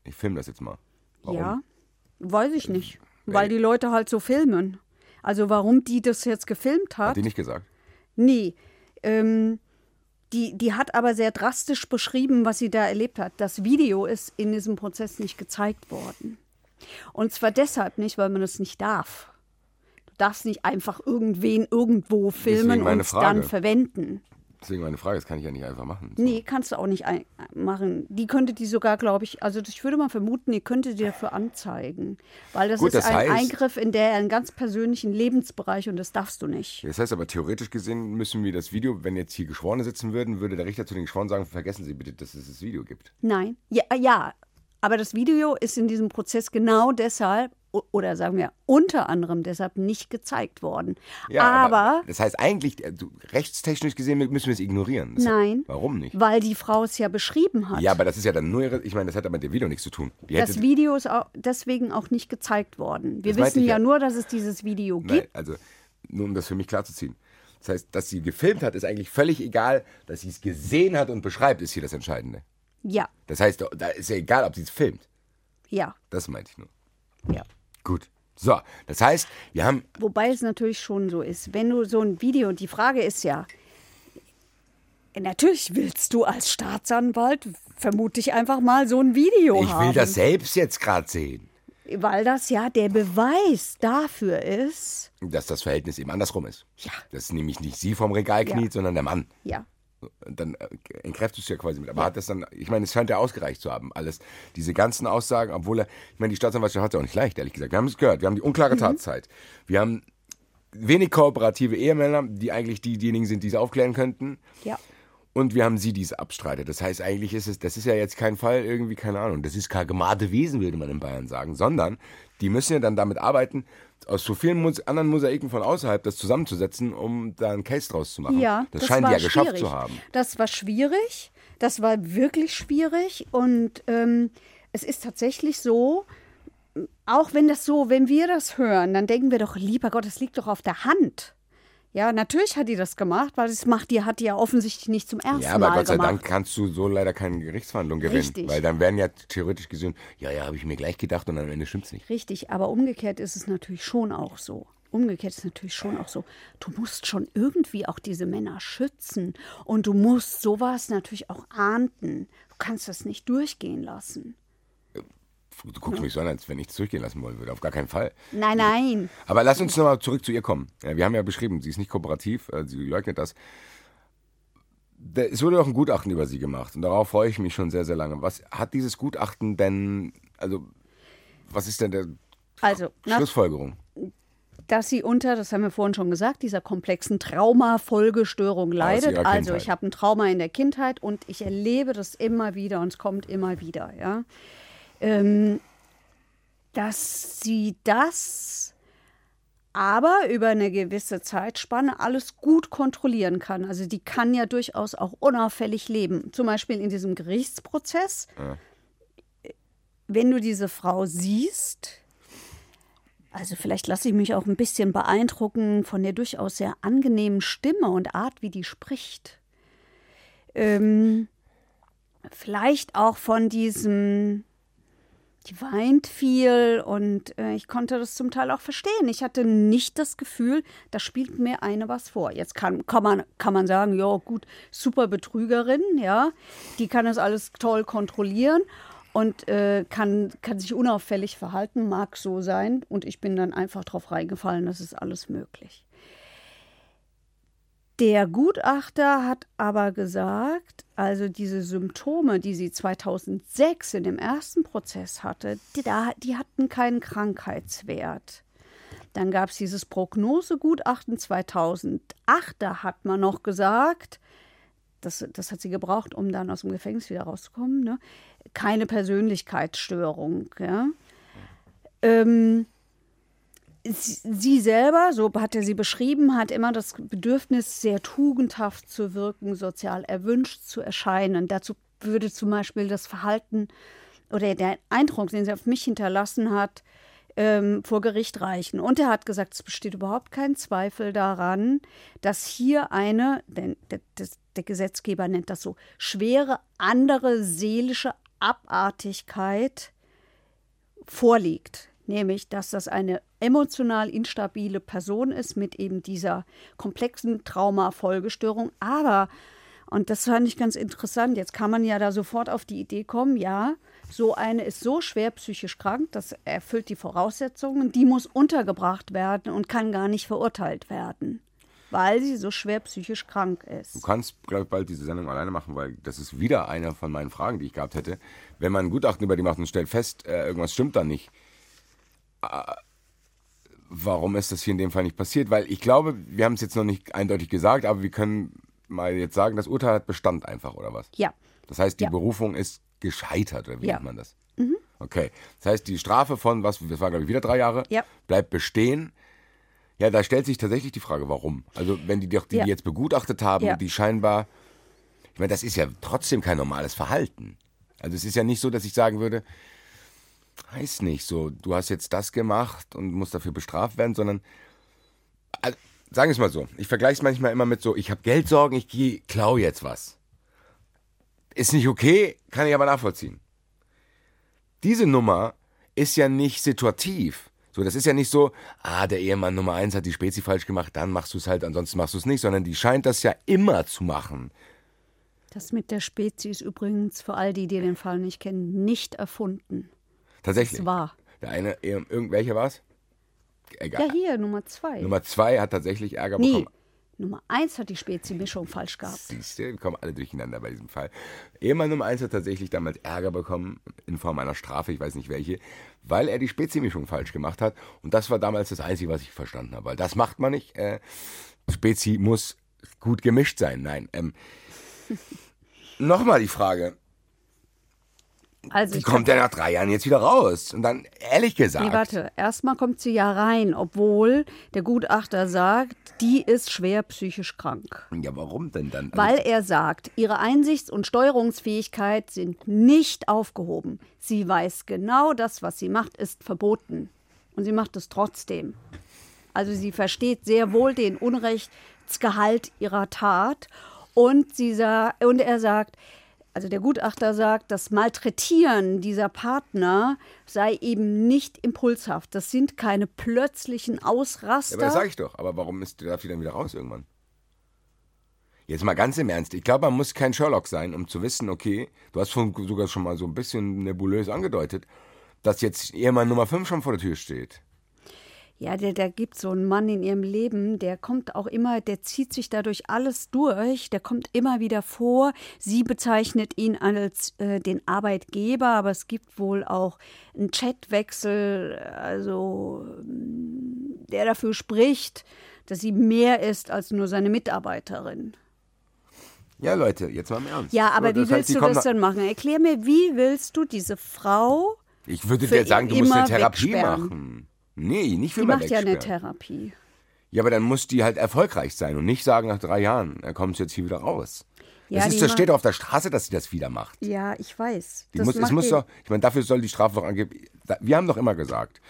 [0.04, 0.78] Ich filme das jetzt mal.
[1.24, 1.38] Warum?
[1.38, 1.61] Ja,
[2.20, 2.98] weiß ich nicht.
[3.26, 4.78] Weil die Leute halt so filmen.
[5.22, 7.16] Also warum die das jetzt gefilmt Hat hat?
[7.16, 7.66] die nicht gesagt?
[8.16, 8.54] Nee.
[9.02, 9.61] Ähm,
[10.32, 13.32] die, die hat aber sehr drastisch beschrieben, was sie da erlebt hat.
[13.37, 16.38] Das Video ist in diesem Prozess nicht gezeigt worden.
[17.12, 19.31] Und zwar deshalb nicht, weil man das nicht darf.
[20.07, 23.25] Du darfst nicht einfach irgendwen irgendwo filmen und Frage.
[23.27, 24.23] dann verwenden.
[24.61, 26.14] Deswegen meine Frage, das kann ich ja nicht einfach machen.
[26.16, 26.23] So.
[26.23, 27.03] Nee, kannst du auch nicht
[27.53, 28.07] machen.
[28.09, 31.33] Die könnte die sogar, glaube ich, also ich würde mal vermuten, die könnte die dafür
[31.33, 32.16] anzeigen.
[32.53, 35.97] Weil das Gut, ist das ein heißt- Eingriff in der einen ganz persönlichen Lebensbereich und
[35.97, 36.85] das darfst du nicht.
[36.85, 40.39] Das heißt aber, theoretisch gesehen müssen wir das Video, wenn jetzt hier Geschworene sitzen würden,
[40.39, 43.12] würde der Richter zu den Geschworenen sagen, vergessen Sie bitte, dass es das Video gibt.
[43.20, 43.57] Nein.
[43.68, 44.33] Ja, ja.
[44.83, 47.53] Aber das Video ist in diesem Prozess genau deshalb
[47.93, 50.97] oder sagen wir unter anderem deshalb nicht gezeigt worden.
[51.28, 52.93] Ja, aber, das heißt eigentlich, äh,
[53.30, 55.14] rechtstechnisch gesehen müssen wir es ignorieren.
[55.14, 56.18] Das nein, Warum nicht?
[56.18, 57.80] weil die Frau es ja beschrieben hat.
[57.80, 59.53] Ja, aber das ist ja dann nur ihre, ich meine, das hat aber mit dem
[59.53, 60.11] Video nichts zu tun.
[60.28, 63.24] Die das Video ist auch deswegen auch nicht gezeigt worden.
[63.24, 63.78] Wir wissen ja ja.
[63.78, 65.37] nur, dass es dieses Video Nein, gibt.
[65.37, 65.55] also
[66.09, 67.14] nur um das für mich klarzuziehen.
[67.61, 69.85] Das heißt, dass sie gefilmt hat, ist eigentlich völlig egal.
[70.07, 72.43] Dass sie es gesehen hat und beschreibt, ist hier das Entscheidende.
[72.83, 75.09] Ja, Das heißt, da ist ja egal, ob sie es filmt.
[75.68, 76.68] ja, Das meinte ich nur.
[77.35, 77.43] ja.
[77.85, 78.09] Gut.
[78.37, 82.20] So, das heißt, wir haben Wobei es natürlich schon so ist, wenn du so ein
[82.22, 83.47] Video, die Frage ist ja,
[85.18, 89.87] natürlich willst du als Staatsanwalt, vermute ich einfach mal, so ein Video Ich haben.
[89.89, 91.49] will das selbst jetzt gerade sehen.
[91.95, 96.64] Weil das ja der Beweis dafür ist, Dass das Verhältnis eben andersrum ist.
[96.78, 96.93] Ja.
[97.11, 98.55] Dass nämlich nicht sie vom Regal Ja.
[98.57, 99.26] kniet, sondern der Mann.
[99.45, 99.66] ja, Und
[100.26, 100.68] dann äh,
[101.03, 101.90] entkräftest du ja quasi mit.
[101.90, 104.18] Aber hat das dann, ich meine, es scheint ja ausgereicht zu haben, alles.
[104.57, 107.38] Diese ganzen Aussagen, obwohl er, ich meine, die Staatsanwaltschaft hat es ja auch nicht leicht,
[107.38, 107.72] ehrlich gesagt.
[107.72, 109.28] Wir haben es gehört, wir haben die unklare Tatzeit.
[109.66, 110.03] Wir haben
[110.72, 114.38] wenig kooperative Ehemänner, die eigentlich die, diejenigen sind, die es aufklären könnten.
[114.64, 114.78] ja.
[115.34, 116.68] Und wir haben sie, die es abstreitet.
[116.68, 119.57] Das heißt, eigentlich ist es, das ist ja jetzt kein Fall irgendwie, keine Ahnung, das
[119.57, 121.96] ist kein Wesen, würde man in Bayern sagen, sondern
[122.42, 123.64] die müssen ja dann damit arbeiten,
[124.09, 128.14] aus so vielen Mus anderen Mosaiken von außerhalb das zusammenzusetzen, um da einen Case draus
[128.14, 128.38] zu machen.
[128.38, 129.61] Ja, das, scheinen die war ja geschafft schwierig.
[129.61, 129.98] zu haben.
[130.12, 131.32] Das war schwierig.
[131.59, 133.26] Das war wirklich schwierig.
[133.30, 134.30] Und ähm,
[134.72, 136.07] es ist tatsächlich so,
[137.07, 140.20] auch wenn das so, wenn wir das hören, dann denken wir doch, lieber Gott, das
[140.20, 141.34] liegt doch auf der Hand.
[141.95, 145.11] Ja, natürlich hat die das gemacht, weil das macht die, hat die ja offensichtlich nicht
[145.11, 146.09] zum ersten Ja, aber Mal Gott sei gemacht.
[146.09, 148.20] Dank kannst du so leider keine Gerichtsverhandlung gewinnen.
[148.20, 148.49] Richtig.
[148.49, 151.51] Weil dann werden ja theoretisch gesehen, ja, ja, habe ich mir gleich gedacht und am
[151.51, 152.09] Ende stimmt's nicht.
[152.09, 154.66] Richtig, aber umgekehrt ist es natürlich schon auch so.
[154.90, 156.24] Umgekehrt ist es natürlich schon auch so.
[156.61, 159.34] Du musst schon irgendwie auch diese Männer schützen
[159.64, 162.26] und du musst sowas natürlich auch ahnden.
[162.49, 164.34] Du kannst das nicht durchgehen lassen.
[165.64, 167.52] Du guckst mich so an, als wenn ich es durchgehen lassen wollen würde.
[167.52, 168.12] Auf gar keinen Fall.
[168.32, 169.10] Nein, nein.
[169.26, 170.66] Aber lass uns nochmal zurück zu ihr kommen.
[170.82, 173.34] Ja, wir haben ja beschrieben, sie ist nicht kooperativ, äh, sie leugnet das.
[174.98, 177.70] Da- Es wurde auch ein Gutachten über sie gemacht und darauf freue ich mich schon
[177.70, 178.22] sehr, sehr lange.
[178.22, 180.64] Was hat dieses Gutachten denn, also,
[181.50, 182.06] was ist denn der
[182.60, 183.76] Also, Schlussfolgerung?
[184.68, 189.18] dass sie unter, das haben wir vorhin schon gesagt, dieser komplexen Traumafolgestörung leidet.
[189.18, 192.88] Also ich habe ein Trauma in der Kindheit und ich erlebe das immer wieder und
[192.88, 194.22] es kommt immer wieder, ja.
[195.03, 195.61] Ähm,
[196.72, 198.74] dass sie das
[199.74, 203.64] aber über eine gewisse Zeitspanne alles gut kontrollieren kann.
[203.64, 206.32] Also die kann ja durchaus auch unauffällig leben.
[206.32, 208.28] Zum Beispiel in diesem Gerichtsprozess.
[210.09, 212.03] Wenn du diese Frau siehst,
[213.30, 217.88] also vielleicht lasse ich mich auch ein bisschen beeindrucken von der durchaus sehr angenehmen Stimme
[217.88, 219.38] und Art, wie die spricht.
[220.55, 221.28] Ähm,
[222.30, 224.44] vielleicht auch von diesem,
[225.47, 229.09] die weint viel und äh, ich konnte das zum Teil auch verstehen.
[229.09, 232.32] Ich hatte nicht das Gefühl, da spielt mir eine was vor.
[232.32, 236.30] Jetzt kann, kann, man, kann man sagen, ja gut, super Betrügerin, ja,
[236.78, 238.62] die kann das alles toll kontrollieren
[239.12, 242.84] und äh, kann, kann sich unauffällig verhalten, mag so sein.
[242.88, 245.84] Und ich bin dann einfach drauf reingefallen, das ist alles möglich.
[248.03, 255.22] Der Gutachter hat aber gesagt, also diese Symptome, die sie 2006 in dem ersten Prozess
[255.22, 255.84] hatte, die,
[256.16, 258.42] die hatten keinen Krankheitswert.
[259.12, 262.03] Dann gab es dieses Prognosegutachten 2008,
[262.59, 264.18] da hat man noch gesagt,
[265.00, 268.00] das, das hat sie gebraucht, um dann aus dem Gefängnis wieder rauszukommen, ne?
[268.53, 270.50] keine Persönlichkeitsstörung.
[270.59, 270.88] Ja?
[272.03, 272.66] Ähm,
[273.85, 279.55] sie, selber, so hat er sie beschrieben, hat immer das Bedürfnis, sehr tugendhaft zu wirken,
[279.55, 281.49] sozial erwünscht zu erscheinen.
[281.49, 283.68] Dazu würde zum Beispiel das Verhalten
[284.30, 286.83] oder der Eindruck, den sie auf mich hinterlassen hat,
[287.37, 288.80] ähm, vor Gericht reichen.
[288.80, 291.80] Und er hat gesagt, es besteht überhaupt kein Zweifel daran,
[292.20, 299.93] dass hier eine, denn der, das, der Gesetzgeber nennt das so, schwere andere seelische Abartigkeit
[301.07, 301.89] vorliegt.
[302.07, 308.70] Nämlich, dass das eine emotional instabile Person ist mit eben dieser komplexen Traumafolgestörung.
[308.80, 309.28] Aber,
[309.90, 313.05] und das fand ich ganz interessant, jetzt kann man ja da sofort auf die Idee
[313.05, 313.74] kommen, ja,
[314.11, 319.53] so eine ist so schwer psychisch krank, das erfüllt die Voraussetzungen, die muss untergebracht werden
[319.53, 321.40] und kann gar nicht verurteilt werden,
[321.90, 323.95] weil sie so schwer psychisch krank ist.
[323.95, 327.11] Du kannst, glaube ich, bald diese Sendung alleine machen, weil das ist wieder eine von
[327.11, 328.18] meinen Fragen, die ich gehabt hätte.
[328.59, 331.30] Wenn man ein Gutachten über die macht und stellt fest, äh, irgendwas stimmt da nicht,
[332.43, 332.74] äh,
[333.95, 335.51] warum ist das hier in dem Fall nicht passiert?
[335.51, 338.55] Weil ich glaube, wir haben es jetzt noch nicht eindeutig gesagt, aber wir können
[338.88, 341.09] mal jetzt sagen, das Urteil hat Bestand einfach, oder was?
[341.16, 341.32] Ja,
[341.68, 342.11] Das heißt, die Ja.
[342.11, 343.95] Berufung ist gescheitert, oder wie Ja.
[343.95, 344.34] nennt man das?
[344.99, 345.30] Okay.
[345.61, 348.05] Das heißt, die Strafe von, was, das war glaube ich wieder drei Jahre, Ja.
[348.26, 349.12] bleibt bestehen.
[349.99, 351.64] Ja, da stellt sich tatsächlich die Frage, warum.
[351.74, 352.66] Also wenn die doch die, Ja.
[352.66, 353.76] jetzt begutachtet haben, Ja.
[353.76, 354.47] die scheinbar,
[355.34, 357.57] ich meine, das ist ja trotzdem kein normales Verhalten.
[358.01, 359.43] Also es ist ja nicht so, dass ich sagen würde,
[360.72, 364.40] heißt nicht so, du hast jetzt das gemacht und musst dafür bestraft werden, sondern
[365.61, 365.76] also,
[366.11, 368.76] sagen wir es mal so, ich vergleiche es manchmal immer mit so, ich habe Geldsorgen,
[368.76, 370.18] ich gehe, klau jetzt was.
[371.55, 373.40] Ist nicht okay, kann ich aber nachvollziehen.
[374.82, 375.55] Diese Nummer
[375.94, 377.50] ist ja nicht situativ.
[377.72, 380.66] So, das ist ja nicht so, ah, der Ehemann Nummer eins hat die Spezi falsch
[380.66, 383.22] gemacht, dann machst du es halt, ansonsten machst du es nicht, sondern die scheint das
[383.22, 384.50] ja immer zu machen.
[385.50, 389.90] Das mit der Spezies übrigens, für all die, die den Fall nicht kennen, nicht erfunden.
[390.43, 390.80] Tatsächlich.
[390.80, 391.16] Es war.
[391.40, 392.82] Der eine, irgendwelcher war es?
[393.78, 394.07] Egal.
[394.07, 395.01] Ja, hier, Nummer zwei.
[395.01, 396.68] Nummer zwei hat tatsächlich Ärger nee, bekommen.
[397.18, 399.18] Nummer eins hat die Spezi-Mischung falsch gehabt.
[399.18, 401.11] Siehst du, wir kommen alle durcheinander bei diesem Fall.
[401.61, 405.28] Ehemann Nummer eins hat tatsächlich damals Ärger bekommen, in Form einer Strafe, ich weiß nicht
[405.28, 405.59] welche,
[406.03, 407.74] weil er die Spezimischung falsch gemacht hat.
[408.03, 409.84] Und das war damals das Einzige, was ich verstanden habe.
[409.84, 410.76] Weil das macht man nicht.
[410.76, 411.01] Äh,
[411.70, 412.57] Spezi muss
[412.99, 413.82] gut gemischt sein.
[413.82, 414.09] Nein.
[414.12, 414.32] Ähm,
[415.99, 416.97] Nochmal die Frage,
[418.70, 420.72] Also ich kommt der nach drei Jahren jetzt wieder raus?
[420.72, 422.30] Und dann, ehrlich gesagt, Nee, warte.
[422.36, 424.44] Erstmal kommt sie ja rein, obwohl
[424.74, 428.06] der Gutachter sagt, die ist schwer psychisch krank.
[428.22, 429.10] ja, warum denn dann?
[429.12, 433.98] Also, Weil er sagt, ihre Einsichts- und Steuerungsfähigkeit sind nicht aufgehoben.
[434.20, 437.08] Sie weiß genau, das, was sie macht, ist verboten.
[437.56, 438.74] Und sie macht es trotzdem.
[439.54, 443.66] Also sie versteht sehr wohl den Unrechtsgehalt ihrer Tat.
[444.14, 445.96] Und, sie sa und er sagt,
[446.55, 452.34] also der Gutachter sagt, das Malträtieren dieser Partner sei eben nicht impulshaft.
[452.34, 454.76] Das sind keine plötzlichen Ja, aber Ausraster.
[454.76, 455.38] das sage ich doch.
[455.38, 457.07] Aber warum ist, darf die dann wieder raus irgendwann?
[458.66, 459.55] Jetzt mal ganz im Ernst.
[459.55, 463.03] Ich glaube, man muss kein Sherlock sein, um zu wissen, okay, du hast sogar schon
[463.03, 464.86] mal so ein bisschen nebulös angedeutet,
[465.42, 467.62] dass jetzt Ehemann Nummer 5 schon vor der Tür steht.
[468.62, 472.00] Ja, der, der gibt so einen Mann in ihrem Leben, der kommt auch immer, der
[472.02, 475.32] zieht sich dadurch alles durch, der kommt immer wieder vor.
[475.58, 479.98] Sie bezeichnet ihn als äh, den Arbeitgeber, aber es gibt wohl auch
[480.38, 485.24] einen Chatwechsel, also mm, der dafür spricht,
[485.66, 488.36] dass sie mehr ist als nur seine Mitarbeiterin.
[489.58, 490.72] Ja, Leute, jetzt mal im Ernst.
[490.72, 492.20] Ja, aber wie das heißt, willst die du das denn machen?
[492.20, 496.28] Erklär mir, wie willst du diese Frau, Ich würde für dir sagen, du musst eine
[496.28, 497.48] Therapie machen.
[497.75, 498.99] Nee, nicht für die immer macht ja eine.
[498.99, 499.73] Therapie.
[500.31, 503.35] Ja, aber dann muss die halt erfolgreich sein und nicht sagen nach drei Jahren, er
[503.35, 504.47] kommt jetzt hier wieder raus.
[504.89, 506.99] Ja, das, ist, das steht doch auf der Straße, dass sie das wieder macht.
[507.05, 508.09] Ja, ich weiß.
[508.12, 510.31] Die Das muss, es muss doch, ich meine, dafür soll die Strafe doch angeben.
[510.81, 511.81] Wir haben doch immer gesagt,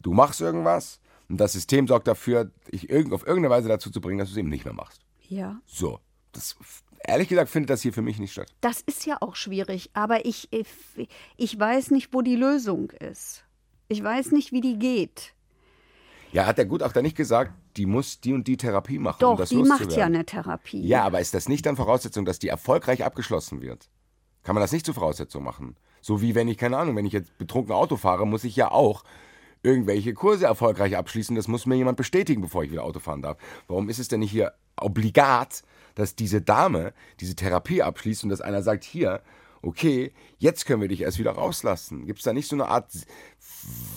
[0.00, 4.18] du machst irgendwas und das System sorgt dafür, dich auf irgendeine Weise dazu zu bringen,
[4.18, 5.02] dass du es eben nicht mehr machst.
[5.28, 5.60] Ja.
[5.66, 6.00] So.
[6.32, 6.56] Das,
[7.04, 8.48] ehrlich gesagt findet das hier für mich nicht statt.
[8.60, 10.48] Das ist ja auch schwierig, aber ich,
[11.36, 13.44] ich weiß nicht, wo die Lösung ist.
[13.88, 15.34] Ich weiß nicht, wie die geht.
[16.32, 19.38] Ja, hat der Gutachter nicht gesagt, die muss die und die Therapie machen, um Doch,
[19.38, 20.86] das die macht ja eine Therapie.
[20.86, 23.88] Ja, aber ist das nicht dann Voraussetzung, dass die erfolgreich abgeschlossen wird?
[24.42, 25.76] Kann man das nicht zur Voraussetzung machen?
[26.02, 28.70] So wie wenn ich, keine Ahnung, wenn ich jetzt betrunken Auto fahre, muss ich ja
[28.70, 29.04] auch
[29.62, 31.34] irgendwelche Kurse erfolgreich abschließen.
[31.34, 33.38] Das muss mir jemand bestätigen, bevor ich wieder Auto fahren darf.
[33.66, 35.62] Warum ist es denn nicht hier obligat,
[35.94, 39.22] dass diese Dame diese Therapie abschließt und dass einer sagt, hier,
[39.62, 42.06] okay, jetzt können wir dich erst wieder rauslassen?
[42.06, 42.90] Gibt es da nicht so eine Art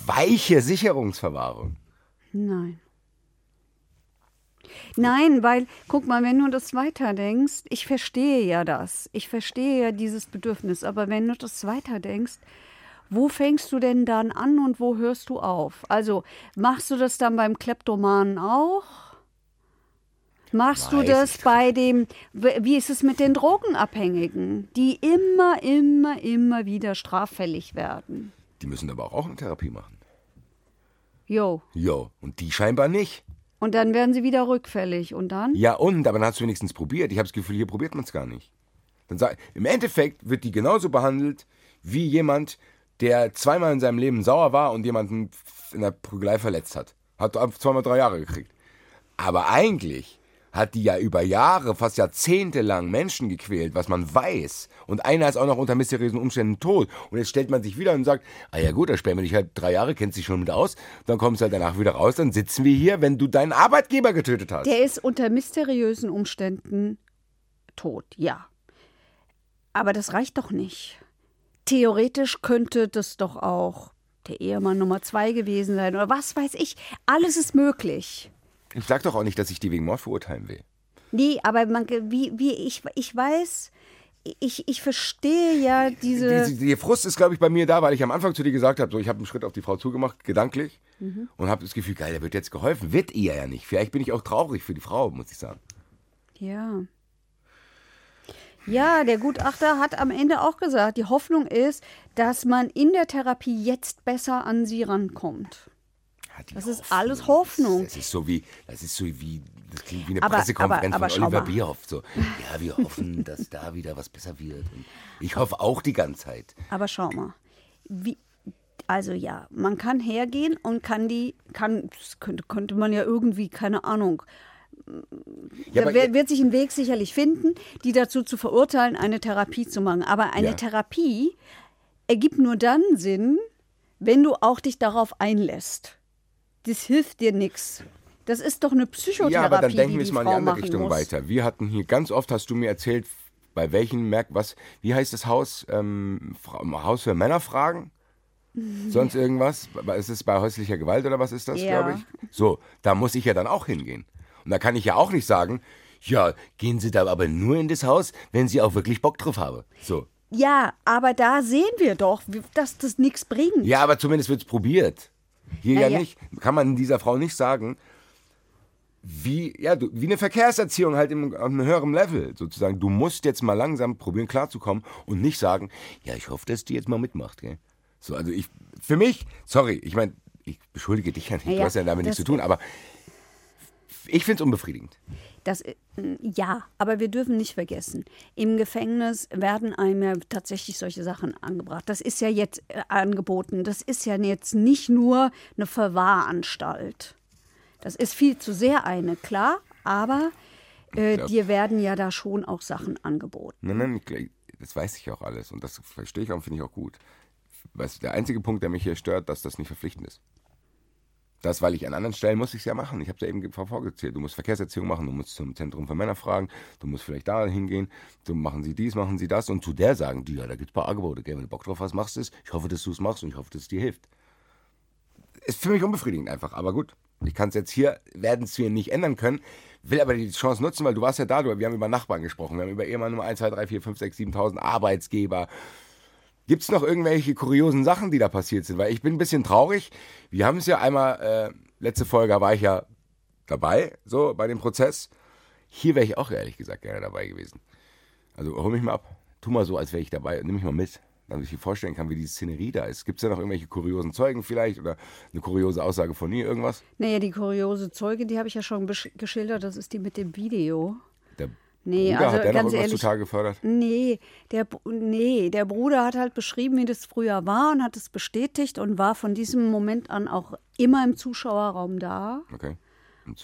[0.05, 1.78] weiche Sicherungsverwahrung?
[2.34, 2.80] Nein.
[4.95, 9.09] Nein, weil, guck mal, wenn du das weiterdenkst, ich verstehe ja das.
[9.14, 12.39] Ich verstehe ja dieses Bedürfnis, aber wenn du das weiterdenkst,
[13.09, 15.84] wo fängst du denn dann an und wo hörst du auf?
[15.89, 16.24] Also,
[16.55, 19.11] machst du das dann beim Kleptomanen auch?
[20.52, 21.43] Machst du Weiß das ich.
[21.43, 28.34] bei dem, wie ist es mit den Drogenabhängigen, die immer, immer, immer wieder straffällig werden?
[28.62, 29.97] Die müssen aber auch eine Therapie machen.
[31.26, 31.62] Jo.
[31.74, 33.24] Jo, und die scheinbar nicht.
[33.60, 35.14] Und dann werden sie wieder rückfällig.
[35.14, 35.56] Und dann?
[35.56, 37.12] Ja, und, aber dann hast du wenigstens probiert.
[37.12, 38.52] Ich habe das Gefühl, hier probiert man es gar nicht.
[39.08, 41.45] Dann sag, Im Endeffekt wird die genauso behandelt
[41.84, 42.58] wie jemand,
[43.02, 45.32] der zweimal in seinem Leben sauer war und jemanden
[45.74, 46.95] in der Prügelei verletzt hat.
[47.18, 48.52] Hat zweimal drei Jahre gekriegt.
[49.16, 50.20] Aber eigentlich
[50.52, 54.70] hat die ja über Jahre, fast Jahrzehnte lang Menschen gequält, was man weiß.
[54.88, 56.89] Und einer ist auch noch unter mysteriösen Umständen tot.
[57.10, 59.34] Und jetzt stellt man sich wieder und sagt, ah ja gut, da sperren wir dich
[59.34, 60.76] halt drei Jahre, kennst dich schon mit aus,
[61.06, 64.14] dann kommst du halt danach wieder raus, dann sitzen wir hier, wenn du deinen Arbeitgeber
[64.14, 64.66] getötet hast.
[64.66, 66.97] Der ist unter mysteriösen Umständen
[67.76, 68.45] tot, ja.
[69.74, 70.99] Aber das reicht doch nicht.
[71.66, 73.93] Theoretisch könnte das doch auch
[74.28, 76.76] der Ehemann Nummer zwei gewesen sein oder was weiß ich.
[77.06, 78.32] Alles ist möglich.
[78.74, 80.61] Ich sag doch auch nicht, dass ich die wegen Mord verurteilen will.
[81.11, 83.72] Nee, aber man, wie, wie ich, ich weiß,
[84.39, 86.45] ich, ich verstehe ja diese.
[86.45, 88.43] Die, die, die Frust ist, glaube ich, bei mir da, weil ich am Anfang zu
[88.43, 91.28] dir gesagt habe, so, ich habe einen Schritt auf die Frau zugemacht, gedanklich, Mhm.
[91.38, 92.93] und habe das Gefühl, geil, der wird jetzt geholfen.
[92.93, 93.65] Wird ihr ja nicht.
[93.65, 95.59] Vielleicht bin ich auch traurig für die Frau, muss ich sagen.
[96.38, 96.84] Ja.
[98.67, 103.07] Ja, der Gutachter hat am Ende auch gesagt, die Hoffnung ist, dass man in der
[103.07, 105.70] Therapie jetzt besser an sie rankommt.
[106.38, 107.84] Ja, Das ist alles Hoffnung.
[107.84, 111.06] Das ist so wie, das ist so wie, das klingt wie eine Aber- Pressekonferenz aber-
[111.06, 111.42] aber von Oliver.
[111.42, 111.80] Bierhoff.
[111.88, 111.98] So,
[112.54, 114.66] ja, wir hoffen, dass da wieder was besser wird.
[114.74, 114.86] Und
[115.20, 116.56] ich hoffe auch die ganze Zeit.
[116.70, 117.34] Aber schau mal,
[117.86, 118.18] wie,
[118.88, 123.84] also ja, man kann hergehen und kann die, kann, könnte, könnte man ja irgendwie, keine
[123.84, 124.24] Ahnung,
[125.72, 127.54] Ja, da wird sich ein Weg sicherlich finden,
[127.84, 130.02] die dazu zu verurteilen, eine Therapie zu machen.
[130.04, 130.54] Aber eine Ja.
[130.54, 131.38] Therapie
[132.08, 133.38] ergibt nur dann Sinn,
[134.00, 135.98] wenn du auch dich darauf einlässt.
[136.64, 137.84] Das hilft dir nichts.
[138.26, 140.57] Das ist doch eine Psychotherapie, Ja, aber dann denken wir es mal in die andere
[140.57, 140.91] Richtung muss.
[140.91, 141.28] weiter.
[141.28, 143.07] Wir hatten hier ganz oft, hast du mir erzählt,
[143.55, 145.66] bei welchen Merk was, wie heißt das Haus?
[145.70, 147.91] Ähm, Haus für Männerfragen?
[148.89, 149.70] Sonst irgendwas?
[149.97, 151.82] Ist es bei häuslicher Gewalt oder was ist das, Ja.
[151.82, 152.05] glaube ich?
[152.36, 154.05] So, da muss ich ja dann auch hingehen.
[154.45, 155.62] Und da kann ich ja auch nicht sagen,
[156.01, 159.38] ja, gehen Sie da aber nur in das Haus, wenn Sie auch wirklich Bock drauf
[159.38, 159.64] haben.
[159.82, 160.07] So.
[160.30, 162.22] Ja, aber da sehen wir doch,
[162.53, 163.66] dass das nichts bringt.
[163.66, 165.12] Ja, aber zumindest wird es probiert.
[165.62, 165.99] Hier ja, ja.
[165.99, 166.18] nicht.
[166.39, 167.78] Kann man dieser Frau nicht sagen,
[169.04, 172.80] wie, ja, du, wie eine Verkehrserziehung halt im, auf einem höheren Level sozusagen.
[172.80, 175.70] Du musst jetzt mal langsam probieren klarzukommen und nicht sagen,
[176.04, 177.41] ja, ich hoffe, dass die jetzt mal mitmacht.
[177.41, 177.58] Gell?
[177.99, 178.47] So, also ich,
[178.80, 182.06] für mich, sorry, ich meine, ich beschuldige dich ja nicht, Ja, du hast ja damit
[182.06, 182.60] nichts zu tun, aber
[184.08, 184.97] ich finde es unbefriedigend.
[185.44, 185.76] Das, äh,
[186.22, 191.88] ja, aber wir dürfen nicht vergessen, im Gefängnis werden einem ja tatsächlich solche Sachen angebracht.
[191.88, 193.64] Das ist ja jetzt äh, angeboten.
[193.64, 197.16] Das ist ja jetzt nicht nur eine Verwahranstalt.
[197.82, 200.32] Das ist viel zu sehr eine, klar, aber
[200.96, 203.58] äh, glaub- dir werden ja da schon auch Sachen angeboten.
[203.62, 204.30] Nein, nein,
[204.60, 206.98] das weiß ich auch alles und das verstehe ich auch und finde ich auch gut.
[207.74, 210.22] Weißt, der einzige Punkt, der mich hier stört, dass das nicht verpflichtend ist.
[211.42, 213.02] Das, weil ich an anderen Stellen muss ich es ja machen.
[213.02, 214.16] Ich habe es ja eben ge- vorgezählt.
[214.16, 217.46] Du musst Verkehrserziehung machen, du musst zum Zentrum für Männer fragen, du musst vielleicht da
[217.48, 217.89] hingehen,
[218.28, 220.70] so machen sie dies, machen sie das und zu der sagen die, ja, da gibt
[220.70, 222.32] es ein paar Angebote, gell, wenn du Bock drauf hast, machst du es.
[222.46, 224.08] Ich hoffe, dass du es machst und ich hoffe, dass es dir hilft.
[225.46, 226.96] Ist für mich unbefriedigend einfach, aber gut.
[227.26, 229.42] Ich kann es jetzt hier, werden es hier nicht ändern können,
[229.84, 232.22] will aber die Chance nutzen, weil du warst ja da, du, wir haben über Nachbarn
[232.24, 235.48] gesprochen, wir haben über Ehemann Nummer 1, 2, 3, 4, 5, 6, 7.000 Arbeitsgeber.
[236.52, 238.78] Gibt es noch irgendwelche kuriosen Sachen, die da passiert sind?
[238.78, 239.89] Weil ich bin ein bisschen traurig.
[240.32, 242.86] Wir haben es ja einmal, äh, letzte Folge war ich ja
[243.47, 245.10] dabei, so bei dem Prozess.
[245.70, 247.62] Hier wäre ich auch ehrlich gesagt gerne dabei gewesen.
[248.36, 249.16] Also hol mich mal ab.
[249.39, 250.41] Tu mal so, als wäre ich dabei.
[250.43, 250.99] Nimm mich mal mit,
[251.30, 253.06] damit ich mir vorstellen kann, wie die Szenerie da ist.
[253.06, 254.97] Gibt es da noch irgendwelche kuriosen Zeugen vielleicht oder
[255.32, 256.84] eine kuriose Aussage von ihr, irgendwas?
[256.97, 260.36] Naja, die kuriose Zeuge, die habe ich ja schon geschildert, das ist die mit dem
[260.36, 260.97] Video.
[261.39, 261.49] Der
[261.84, 263.58] Nee, Bruder, also hat der noch ganz irgendwas ehrlich, zutage gefördert?
[263.64, 264.20] Nee
[264.52, 268.80] der, nee, der Bruder hat halt beschrieben, wie das früher war und hat es bestätigt
[268.80, 272.78] und war von diesem Moment an auch immer im Zuschauerraum da Okay.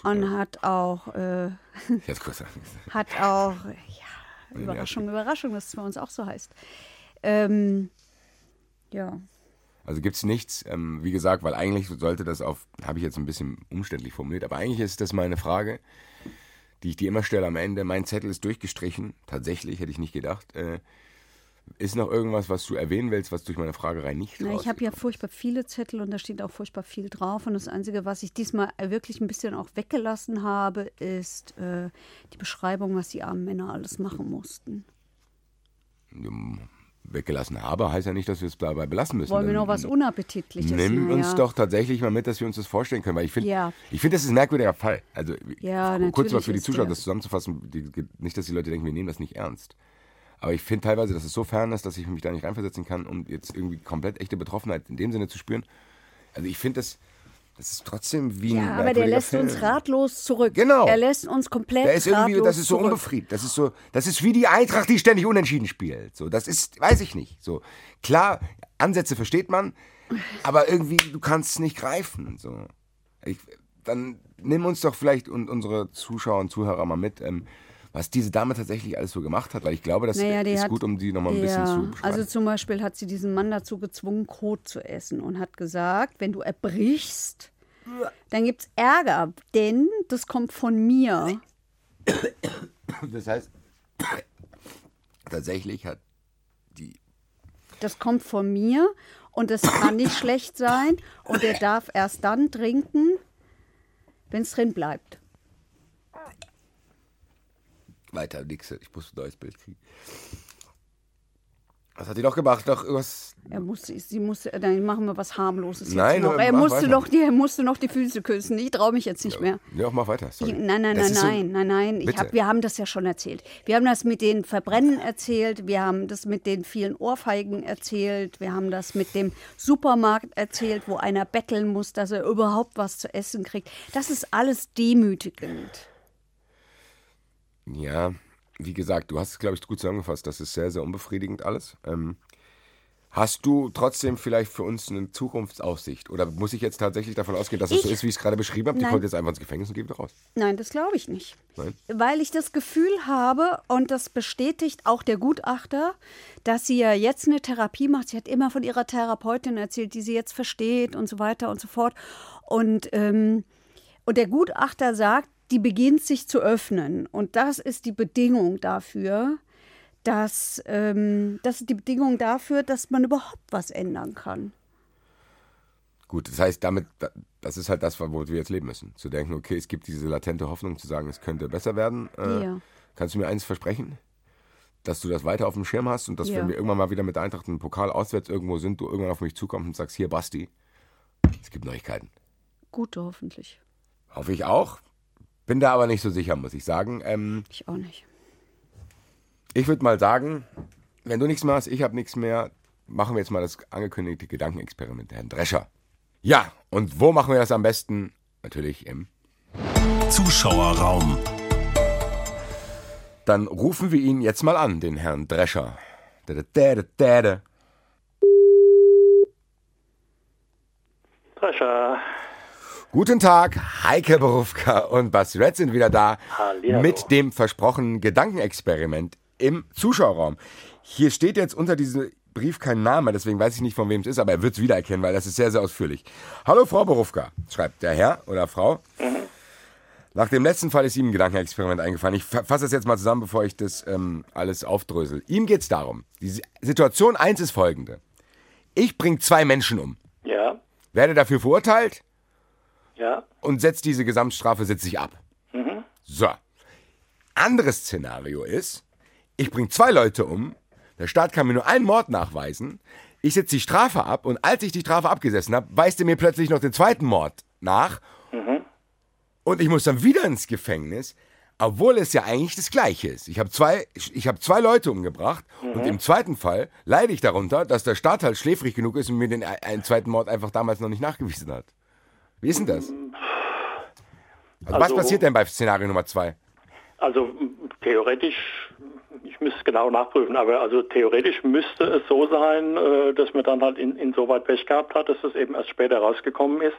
[0.04, 1.52] Und hat auch, äh,
[2.06, 2.44] hätte kurz
[2.90, 6.52] hat auch, ja, Überraschung, Überraschung, dass es bei uns auch so heißt.
[7.24, 7.90] Ähm,
[8.92, 9.22] ja,
[9.86, 13.18] Also gibt es nichts, ähm, wie gesagt, weil eigentlich sollte das auf, habe ich jetzt
[13.18, 15.80] ein bisschen umständlich formuliert, aber eigentlich ist das meine Frage,
[16.84, 17.84] die ich dir immer stelle am Ende.
[17.84, 20.56] Mein Zettel ist durchgestrichen, tatsächlich, hätte ich nicht gedacht.
[20.56, 20.80] Äh,
[21.80, 24.84] ist noch irgendwas, was du erwähnen willst, was durch meine Fragerei nicht Na, ich habe
[24.84, 27.46] ja furchtbar viele Zettel und da steht auch furchtbar viel drauf.
[27.46, 31.90] Und das Einzige, was ich diesmal wirklich ein bisschen auch weggelassen habe, ist äh,
[32.34, 34.86] die Beschreibung, was die armen Männer alles machen mussten.
[36.12, 36.77] ist?
[37.08, 39.32] Weggelassen habe, heißt ja nicht, dass wir es dabei belassen müssen.
[39.32, 40.72] Wollen wir noch was Unappetitliches?
[40.72, 41.36] Nimm uns Naja.
[41.36, 43.74] doch tatsächlich mal mit, dass wir uns das vorstellen können, weil ich finde, Ja.
[43.92, 45.02] ich finde, das ist ein merkwürdiger Fall.
[45.14, 48.86] Also Ja, kurz mal für die Zuschauer das zusammenzufassen, die, nicht, dass die Leute denken,
[48.86, 49.76] wir nehmen das nicht ernst.
[50.40, 52.86] Aber ich finde teilweise, dass es so fern ist, dass ich mich da nicht reinversetzen
[52.86, 55.66] kann, um jetzt irgendwie komplett echte Betroffenheit in dem Sinne zu spüren.
[56.34, 57.00] Also ich finde das,
[57.58, 59.64] das ist trotzdem wie ein Ja, aber der lässt uns Film.
[59.64, 60.54] ratlos zurück.
[60.54, 60.86] Genau.
[60.86, 63.32] Er lässt uns komplett Der ist irgendwie, ratlos das ist so unbefriedigt.
[63.32, 66.16] Das ist so, das ist wie die Eintracht, die ständig unentschieden spielt.
[66.16, 67.44] So, das ist, weiß ich nicht.
[67.44, 67.62] So,
[68.04, 68.40] klar,
[68.78, 69.74] Ansätze versteht man,
[70.44, 72.38] aber irgendwie, du kannst es nicht greifen.
[72.38, 72.68] So,
[73.26, 73.38] ich,
[73.84, 77.48] dann nimm uns doch vielleicht und unsere Zuschauer und Zuhörer mal mit, ähm,
[77.98, 80.70] was diese Dame tatsächlich alles so gemacht hat, weil ich glaube, das Naja, ist hat-
[80.70, 82.16] gut, um die nochmal ein ja, bisschen zu beschreiben.
[82.16, 86.20] Also zum Beispiel hat sie diesen Mann dazu gezwungen, Kot zu essen und hat gesagt,
[86.20, 87.52] wenn du erbrichst,
[88.30, 91.42] dann gibt es Ärger, denn das kommt von mir.
[93.12, 93.50] das heißt,
[95.30, 95.98] tatsächlich hat
[96.78, 97.00] die
[97.80, 98.94] Das kommt von mir
[99.32, 103.14] und das kann nicht schlecht sein und er darf erst dann trinken,
[104.30, 105.18] wenn es drin bleibt.
[108.12, 109.78] Weiter nix, ich muss ein neues Bild kriegen.
[112.00, 112.68] Was hat die doch gemacht?
[112.68, 113.34] Doch was.
[113.50, 116.38] Er musste, sie musste, dann machen wir was harmloses Nein, jetzt noch.
[116.38, 116.88] Er musste weiter.
[116.90, 118.60] noch, die, er musste noch die Füße küssen.
[118.60, 119.60] Ich traue mich jetzt nicht mehr.
[119.76, 120.30] Ja, mach weiter.
[120.30, 122.14] Ich, nein, nein, Das nein, ist so- nein, nein, nein.
[122.18, 123.44] Hab, wir haben das ja schon erzählt.
[123.66, 125.66] Wir haben das mit den Verbrennen erzählt.
[125.66, 128.40] Wir haben das mit den vielen Ohrfeigen erzählt.
[128.40, 133.00] Wir haben das mit dem Supermarkt erzählt, wo einer betteln muss, dass er überhaupt was
[133.00, 133.72] zu essen kriegt.
[133.94, 135.72] Das ist alles demütigend.
[137.74, 138.14] Ja,
[138.60, 140.26] wie gesagt, du hast es, glaube ich, gut zusammengefasst.
[140.26, 141.78] Das ist sehr, sehr unbefriedigend alles.
[141.86, 142.18] Ähm,
[143.12, 146.10] hast du trotzdem vielleicht für uns eine Zukunftsaussicht?
[146.10, 148.38] Oder muss ich jetzt tatsächlich davon ausgehen, dass es so ist, wie ich es gerade
[148.38, 148.80] beschrieben habe?
[148.80, 150.12] Die kommt jetzt einfach ins Gefängnis und geht wieder raus.
[150.36, 151.36] Nein, das glaube ich nicht.
[151.56, 151.74] Nein?
[151.88, 155.94] Weil ich das Gefühl habe, und das bestätigt auch der Gutachter,
[156.44, 158.10] dass sie ja jetzt eine Therapie macht.
[158.10, 161.60] Sie hat immer von ihrer Therapeutin erzählt, die sie jetzt versteht und so weiter und
[161.60, 161.94] so fort.
[162.44, 163.44] Und, ähm,
[164.06, 167.06] und der Gutachter sagt, die beginnt sich zu öffnen.
[167.08, 169.38] Und das ist die Bedingung dafür,
[170.04, 174.54] dass ähm, das ist die Bedingung dafür, dass man überhaupt was ändern kann.
[176.08, 176.88] Gut, das heißt, damit,
[177.42, 178.94] das ist halt das, wo wir jetzt leben müssen.
[178.96, 182.10] Zu denken, okay, es gibt diese latente Hoffnung, zu sagen, es könnte besser werden.
[182.18, 182.62] Äh, Ja.
[182.96, 183.98] Kannst du mir eines versprechen?
[184.84, 186.38] Dass du das weiter auf dem Schirm hast und dass, Ja.
[186.40, 189.22] wenn wir irgendwann mal wieder mit Eintracht im Pokal auswärts irgendwo sind, du irgendwann auf
[189.22, 190.50] mich zukommst und sagst, hier, Basti,
[191.42, 192.10] es gibt Neuigkeiten.
[192.72, 193.60] Gute hoffentlich.
[194.16, 194.80] Hoffe ich auch.
[195.48, 197.02] Bin da aber nicht so sicher, muss ich sagen.
[197.04, 198.06] Ähm, Ich auch nicht.
[199.54, 200.46] ich würde mal sagen,
[201.06, 202.52] wenn du nichts mehr hast, ich habe nichts mehr,
[202.86, 205.68] machen wir jetzt mal das angekündigte Gedankenexperiment, Herrn Drescher.
[206.22, 208.14] Ja, und wo machen wir das am besten?
[208.44, 209.08] Natürlich im.
[210.10, 211.18] Zuschauerraum.
[213.26, 215.78] Dann rufen wir ihn jetzt mal an, den Herrn Drescher.
[221.36, 222.00] Drescher.
[222.92, 226.82] Guten Tag, Heike Berufka und Basti Red sind wieder da Hallihallo.
[226.82, 230.38] mit dem versprochenen Gedankenexperiment im Zuschauerraum.
[230.82, 234.08] Hier steht jetzt unter diesem Brief kein Name, deswegen weiß ich nicht, von wem es
[234.08, 236.04] ist, aber er wird es wiedererkennen, weil das ist sehr, sehr ausführlich.
[236.46, 238.80] Hallo Frau Berufka, schreibt der Herr oder Frau.
[240.14, 242.16] Nach dem letzten Fall ist ihm ein Gedankenexperiment eingefallen.
[242.16, 245.24] Ich fa- fasse das jetzt mal zusammen, bevor ich das ähm, alles aufdrösel.
[245.28, 248.00] Ihm geht es darum, die Si- Situation 1 ist folgende.
[248.74, 250.60] Ich bringe zwei Menschen um, Ja,
[250.94, 252.02] werde dafür verurteilt,
[252.98, 255.12] ja, und setzt diese Gesamtstrafe, sitze ich ab.
[256.04, 256.30] So.
[257.36, 258.84] Anderes Szenario ist,
[259.38, 260.56] ich bringe zwei Leute um,
[260.98, 262.80] der Staat kann mir nur einen Mord nachweisen,
[263.22, 266.16] ich setze die Strafe ab und als ich die Strafe abgesessen habe, weist er mir
[266.16, 268.00] plötzlich noch den zweiten Mord nach
[269.48, 271.16] und ich muss dann wieder ins Gefängnis,
[271.58, 273.30] obwohl es ja eigentlich das Gleiche ist.
[273.30, 277.64] Ich habe zwei, ich habe zwei Leute umgebracht und im zweiten Fall leide ich darunter,
[277.64, 280.82] dass der Staat halt schläfrig genug ist und mir den einen zweiten Mord einfach damals
[280.82, 281.64] noch nicht nachgewiesen hat.
[282.42, 282.90] Wie ist denn das?
[282.90, 286.36] Also, was Also- passiert denn bei Szenario Nummer zwei?
[287.00, 288.36] Also m, theoretisch,
[289.24, 293.44] ich müsste es genau nachprüfen, aber also theoretisch müsste es so sein, äh, dass man
[293.44, 296.76] dann halt in, insoweit Pech gehabt hat, dass das eben erst später rausgekommen ist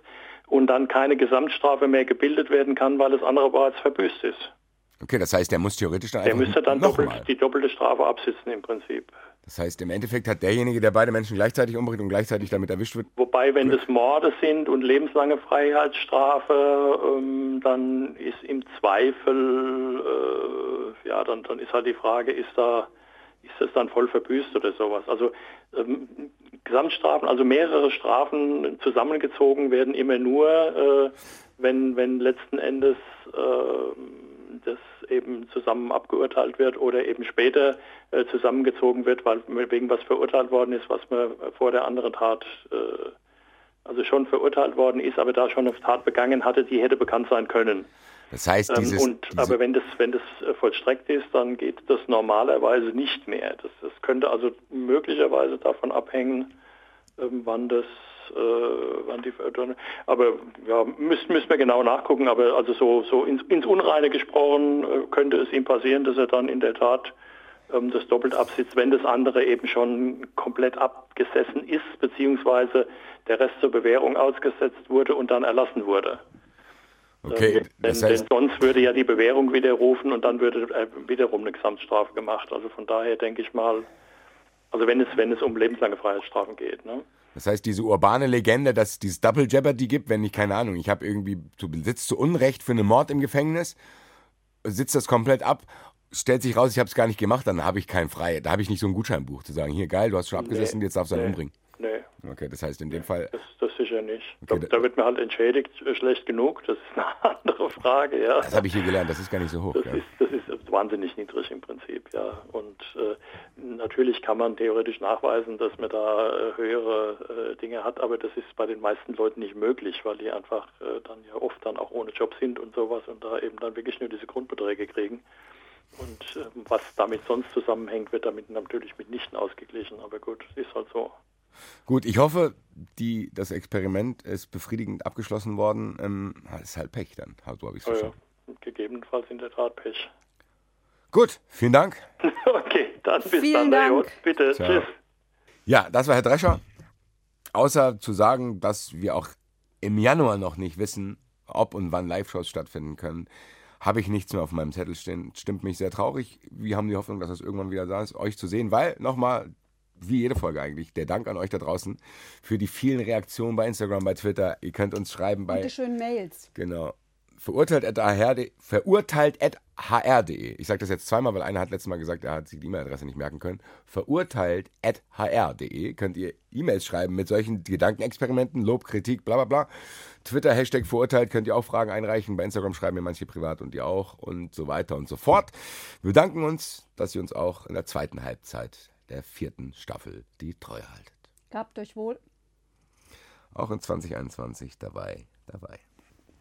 [0.49, 4.53] und dann keine Gesamtstrafe mehr gebildet werden kann, weil das andere bereits verbüßt ist.
[5.01, 8.51] Okay, das heißt, der muss theoretisch dann Der müsste dann doppelt, die doppelte Strafe absitzen
[8.51, 9.13] im Prinzip.
[9.49, 12.96] Das heißt, im Endeffekt hat derjenige, der beide Menschen gleichzeitig umbringt und gleichzeitig damit erwischt
[12.96, 21.09] wird, Wobei, wenn das Morde sind und lebenslange Freiheitsstrafe, ähm, dann ist im Zweifel, äh,
[21.09, 22.88] ja, dann, dann ist halt die Frage, ist da,
[23.42, 25.05] ist das dann voll verbüßt oder sowas?
[25.07, 25.32] Also
[25.74, 26.07] ähm,
[26.64, 31.11] Gesamtstrafen, also mehrere Strafen zusammengezogen werden immer nur, äh,
[31.57, 32.99] wenn, wenn letzten Endes
[33.32, 34.28] äh,
[34.64, 34.78] das
[35.11, 37.78] eben zusammen abgeurteilt wird oder eben später
[38.11, 42.44] äh, zusammengezogen wird, weil wegen was verurteilt worden ist, was man vor der anderen Tat
[42.70, 43.11] äh,
[43.84, 47.28] also schon verurteilt worden ist, aber da schon eine Tat begangen hatte, die hätte bekannt
[47.30, 47.86] sein können.
[48.30, 51.57] das heißt, Ähm, dieses, und diese, aber wenn das wenn das äh, vollstreckt ist, dann
[51.57, 53.57] geht das normalerweise nicht mehr.
[53.62, 56.53] Das, das könnte also möglicherweise davon abhängen,
[57.18, 57.86] ähm, wann das
[58.31, 59.76] äh, wann die Verurteilung.
[60.07, 60.35] Aber
[60.66, 62.29] ja, müssen müssen wir genau nachgucken.
[62.29, 66.26] Aber also so so ins, ins Unreine gesprochen äh, könnte es ihm passieren, dass er
[66.26, 67.12] dann in der Tat
[67.72, 72.87] ähm, das doppelt absitzt, wenn das andere eben schon komplett abgesessen ist, beziehungsweise
[73.26, 76.18] der Rest zur Bewährung ausgesetzt wurde und dann erlassen wurde.
[77.24, 80.62] okay, Ähm, das denn, heißt, denn sonst würde ja die Bewährung widerrufen und dann würde
[80.74, 82.53] äh, wiederum eine Gesamtstrafe gemacht.
[82.53, 83.85] Also von daher denke ich mal,
[84.71, 86.85] also wenn es, wenn es um lebenslange Freiheitsstrafen geht.
[86.85, 87.03] Ne?
[87.35, 90.75] das heißt, diese urbane Legende, dass es dieses Double Jeopardy gibt, wenn ich, keine Ahnung,
[90.75, 93.77] ich habe irgendwie, du sitzt zu Unrecht für einen Mord im Gefängnis,
[94.64, 95.62] sitzt das komplett ab,
[96.11, 98.51] stellt sich raus, ich habe es gar nicht gemacht, dann habe ich kein Frei, da
[98.51, 100.97] habe ich nicht so ein Gutscheinbuch zu sagen, hier geil, du hast schon abgesessen, jetzt
[100.97, 101.53] darfst du einen umbringen.
[101.79, 104.25] Nee, Okay, das heißt in dem Fall, das, das sicher nicht.
[104.43, 107.07] Okay, da, da wird man halt entschädigt, äh, schlecht genug, das ist eine
[107.41, 108.41] andere Frage, ja.
[108.41, 109.75] das habe ich hier gelernt, das ist gar nicht so hoch.
[109.75, 109.99] Das Gell?
[109.99, 110.38] ist, das ist
[110.71, 112.43] wahnsinnig niedrig im Prinzip, ja.
[112.53, 113.16] Und äh,
[113.57, 118.31] natürlich kann man theoretisch nachweisen, dass man da äh, höhere äh, Dinge hat, aber das
[118.37, 121.77] ist bei den meisten Leuten nicht möglich, weil die einfach äh, dann ja oft dann
[121.77, 125.23] auch ohne Job sind und sowas und da eben dann wirklich nur diese Grundbeträge kriegen.
[125.99, 129.99] Und äh, was damit sonst zusammenhängt, wird damit natürlich mitnichten ausgeglichen.
[130.01, 131.11] Aber gut, ist halt so.
[131.87, 132.55] Gut, ich hoffe,
[132.99, 135.97] die, das Experiment ist befriedigend abgeschlossen worden.
[136.01, 137.37] Ähm, ist halt Pech dann.
[137.59, 137.99] So habe ich es Ja, ja.
[137.99, 138.59] verstanden.
[138.61, 140.11] Gegebenenfalls in der Tat Pech.
[141.11, 141.97] Gut, vielen Dank.
[142.47, 143.95] okay, dann bis Vielen dann.
[143.95, 144.13] Dank.
[144.23, 144.69] Bitte, Ciao.
[144.69, 144.85] tschüss.
[145.65, 146.61] Ja, das war Herr Drescher.
[147.53, 149.29] Außer zu sagen, dass wir auch
[149.81, 153.27] im Januar noch nicht wissen, ob und wann Live-Shows stattfinden können,
[153.81, 155.33] habe ich nichts mehr auf meinem Zettel stehen.
[155.35, 156.41] Stimmt mich sehr traurig.
[156.51, 159.51] Wir haben die Hoffnung, dass es irgendwann wieder da ist, euch zu sehen, weil nochmal,
[159.95, 161.97] wie jede Folge eigentlich, der Dank an euch da draußen
[162.43, 164.59] für die vielen Reaktionen bei Instagram, bei Twitter.
[164.61, 166.51] Ihr könnt uns schreiben bei Bitte schön Mails.
[166.55, 166.93] Genau.
[167.39, 168.51] Verurteilt at hr.de.
[168.59, 170.57] Verurteilt at hr.de.
[170.57, 172.66] Ich sage das jetzt zweimal, weil einer hat letztes Mal gesagt, er hat sich die
[172.66, 173.61] E-Mail-Adresse nicht merken können.
[173.86, 175.95] Verurteilt at hr.de.
[175.95, 179.68] Könnt ihr E-Mails schreiben mit solchen Gedankenexperimenten, Lob, Kritik, bla bla bla.
[180.24, 182.36] Twitter, Hashtag verurteilt, könnt ihr auch Fragen einreichen.
[182.36, 185.53] Bei Instagram schreiben mir manche privat und ihr auch und so weiter und so fort.
[186.03, 190.55] Wir bedanken uns, dass ihr uns auch in der zweiten Halbzeit der vierten Staffel die
[190.55, 191.14] Treue haltet.
[191.51, 192.18] Gehabt euch wohl.
[193.55, 195.78] Auch in 2021 dabei, dabei.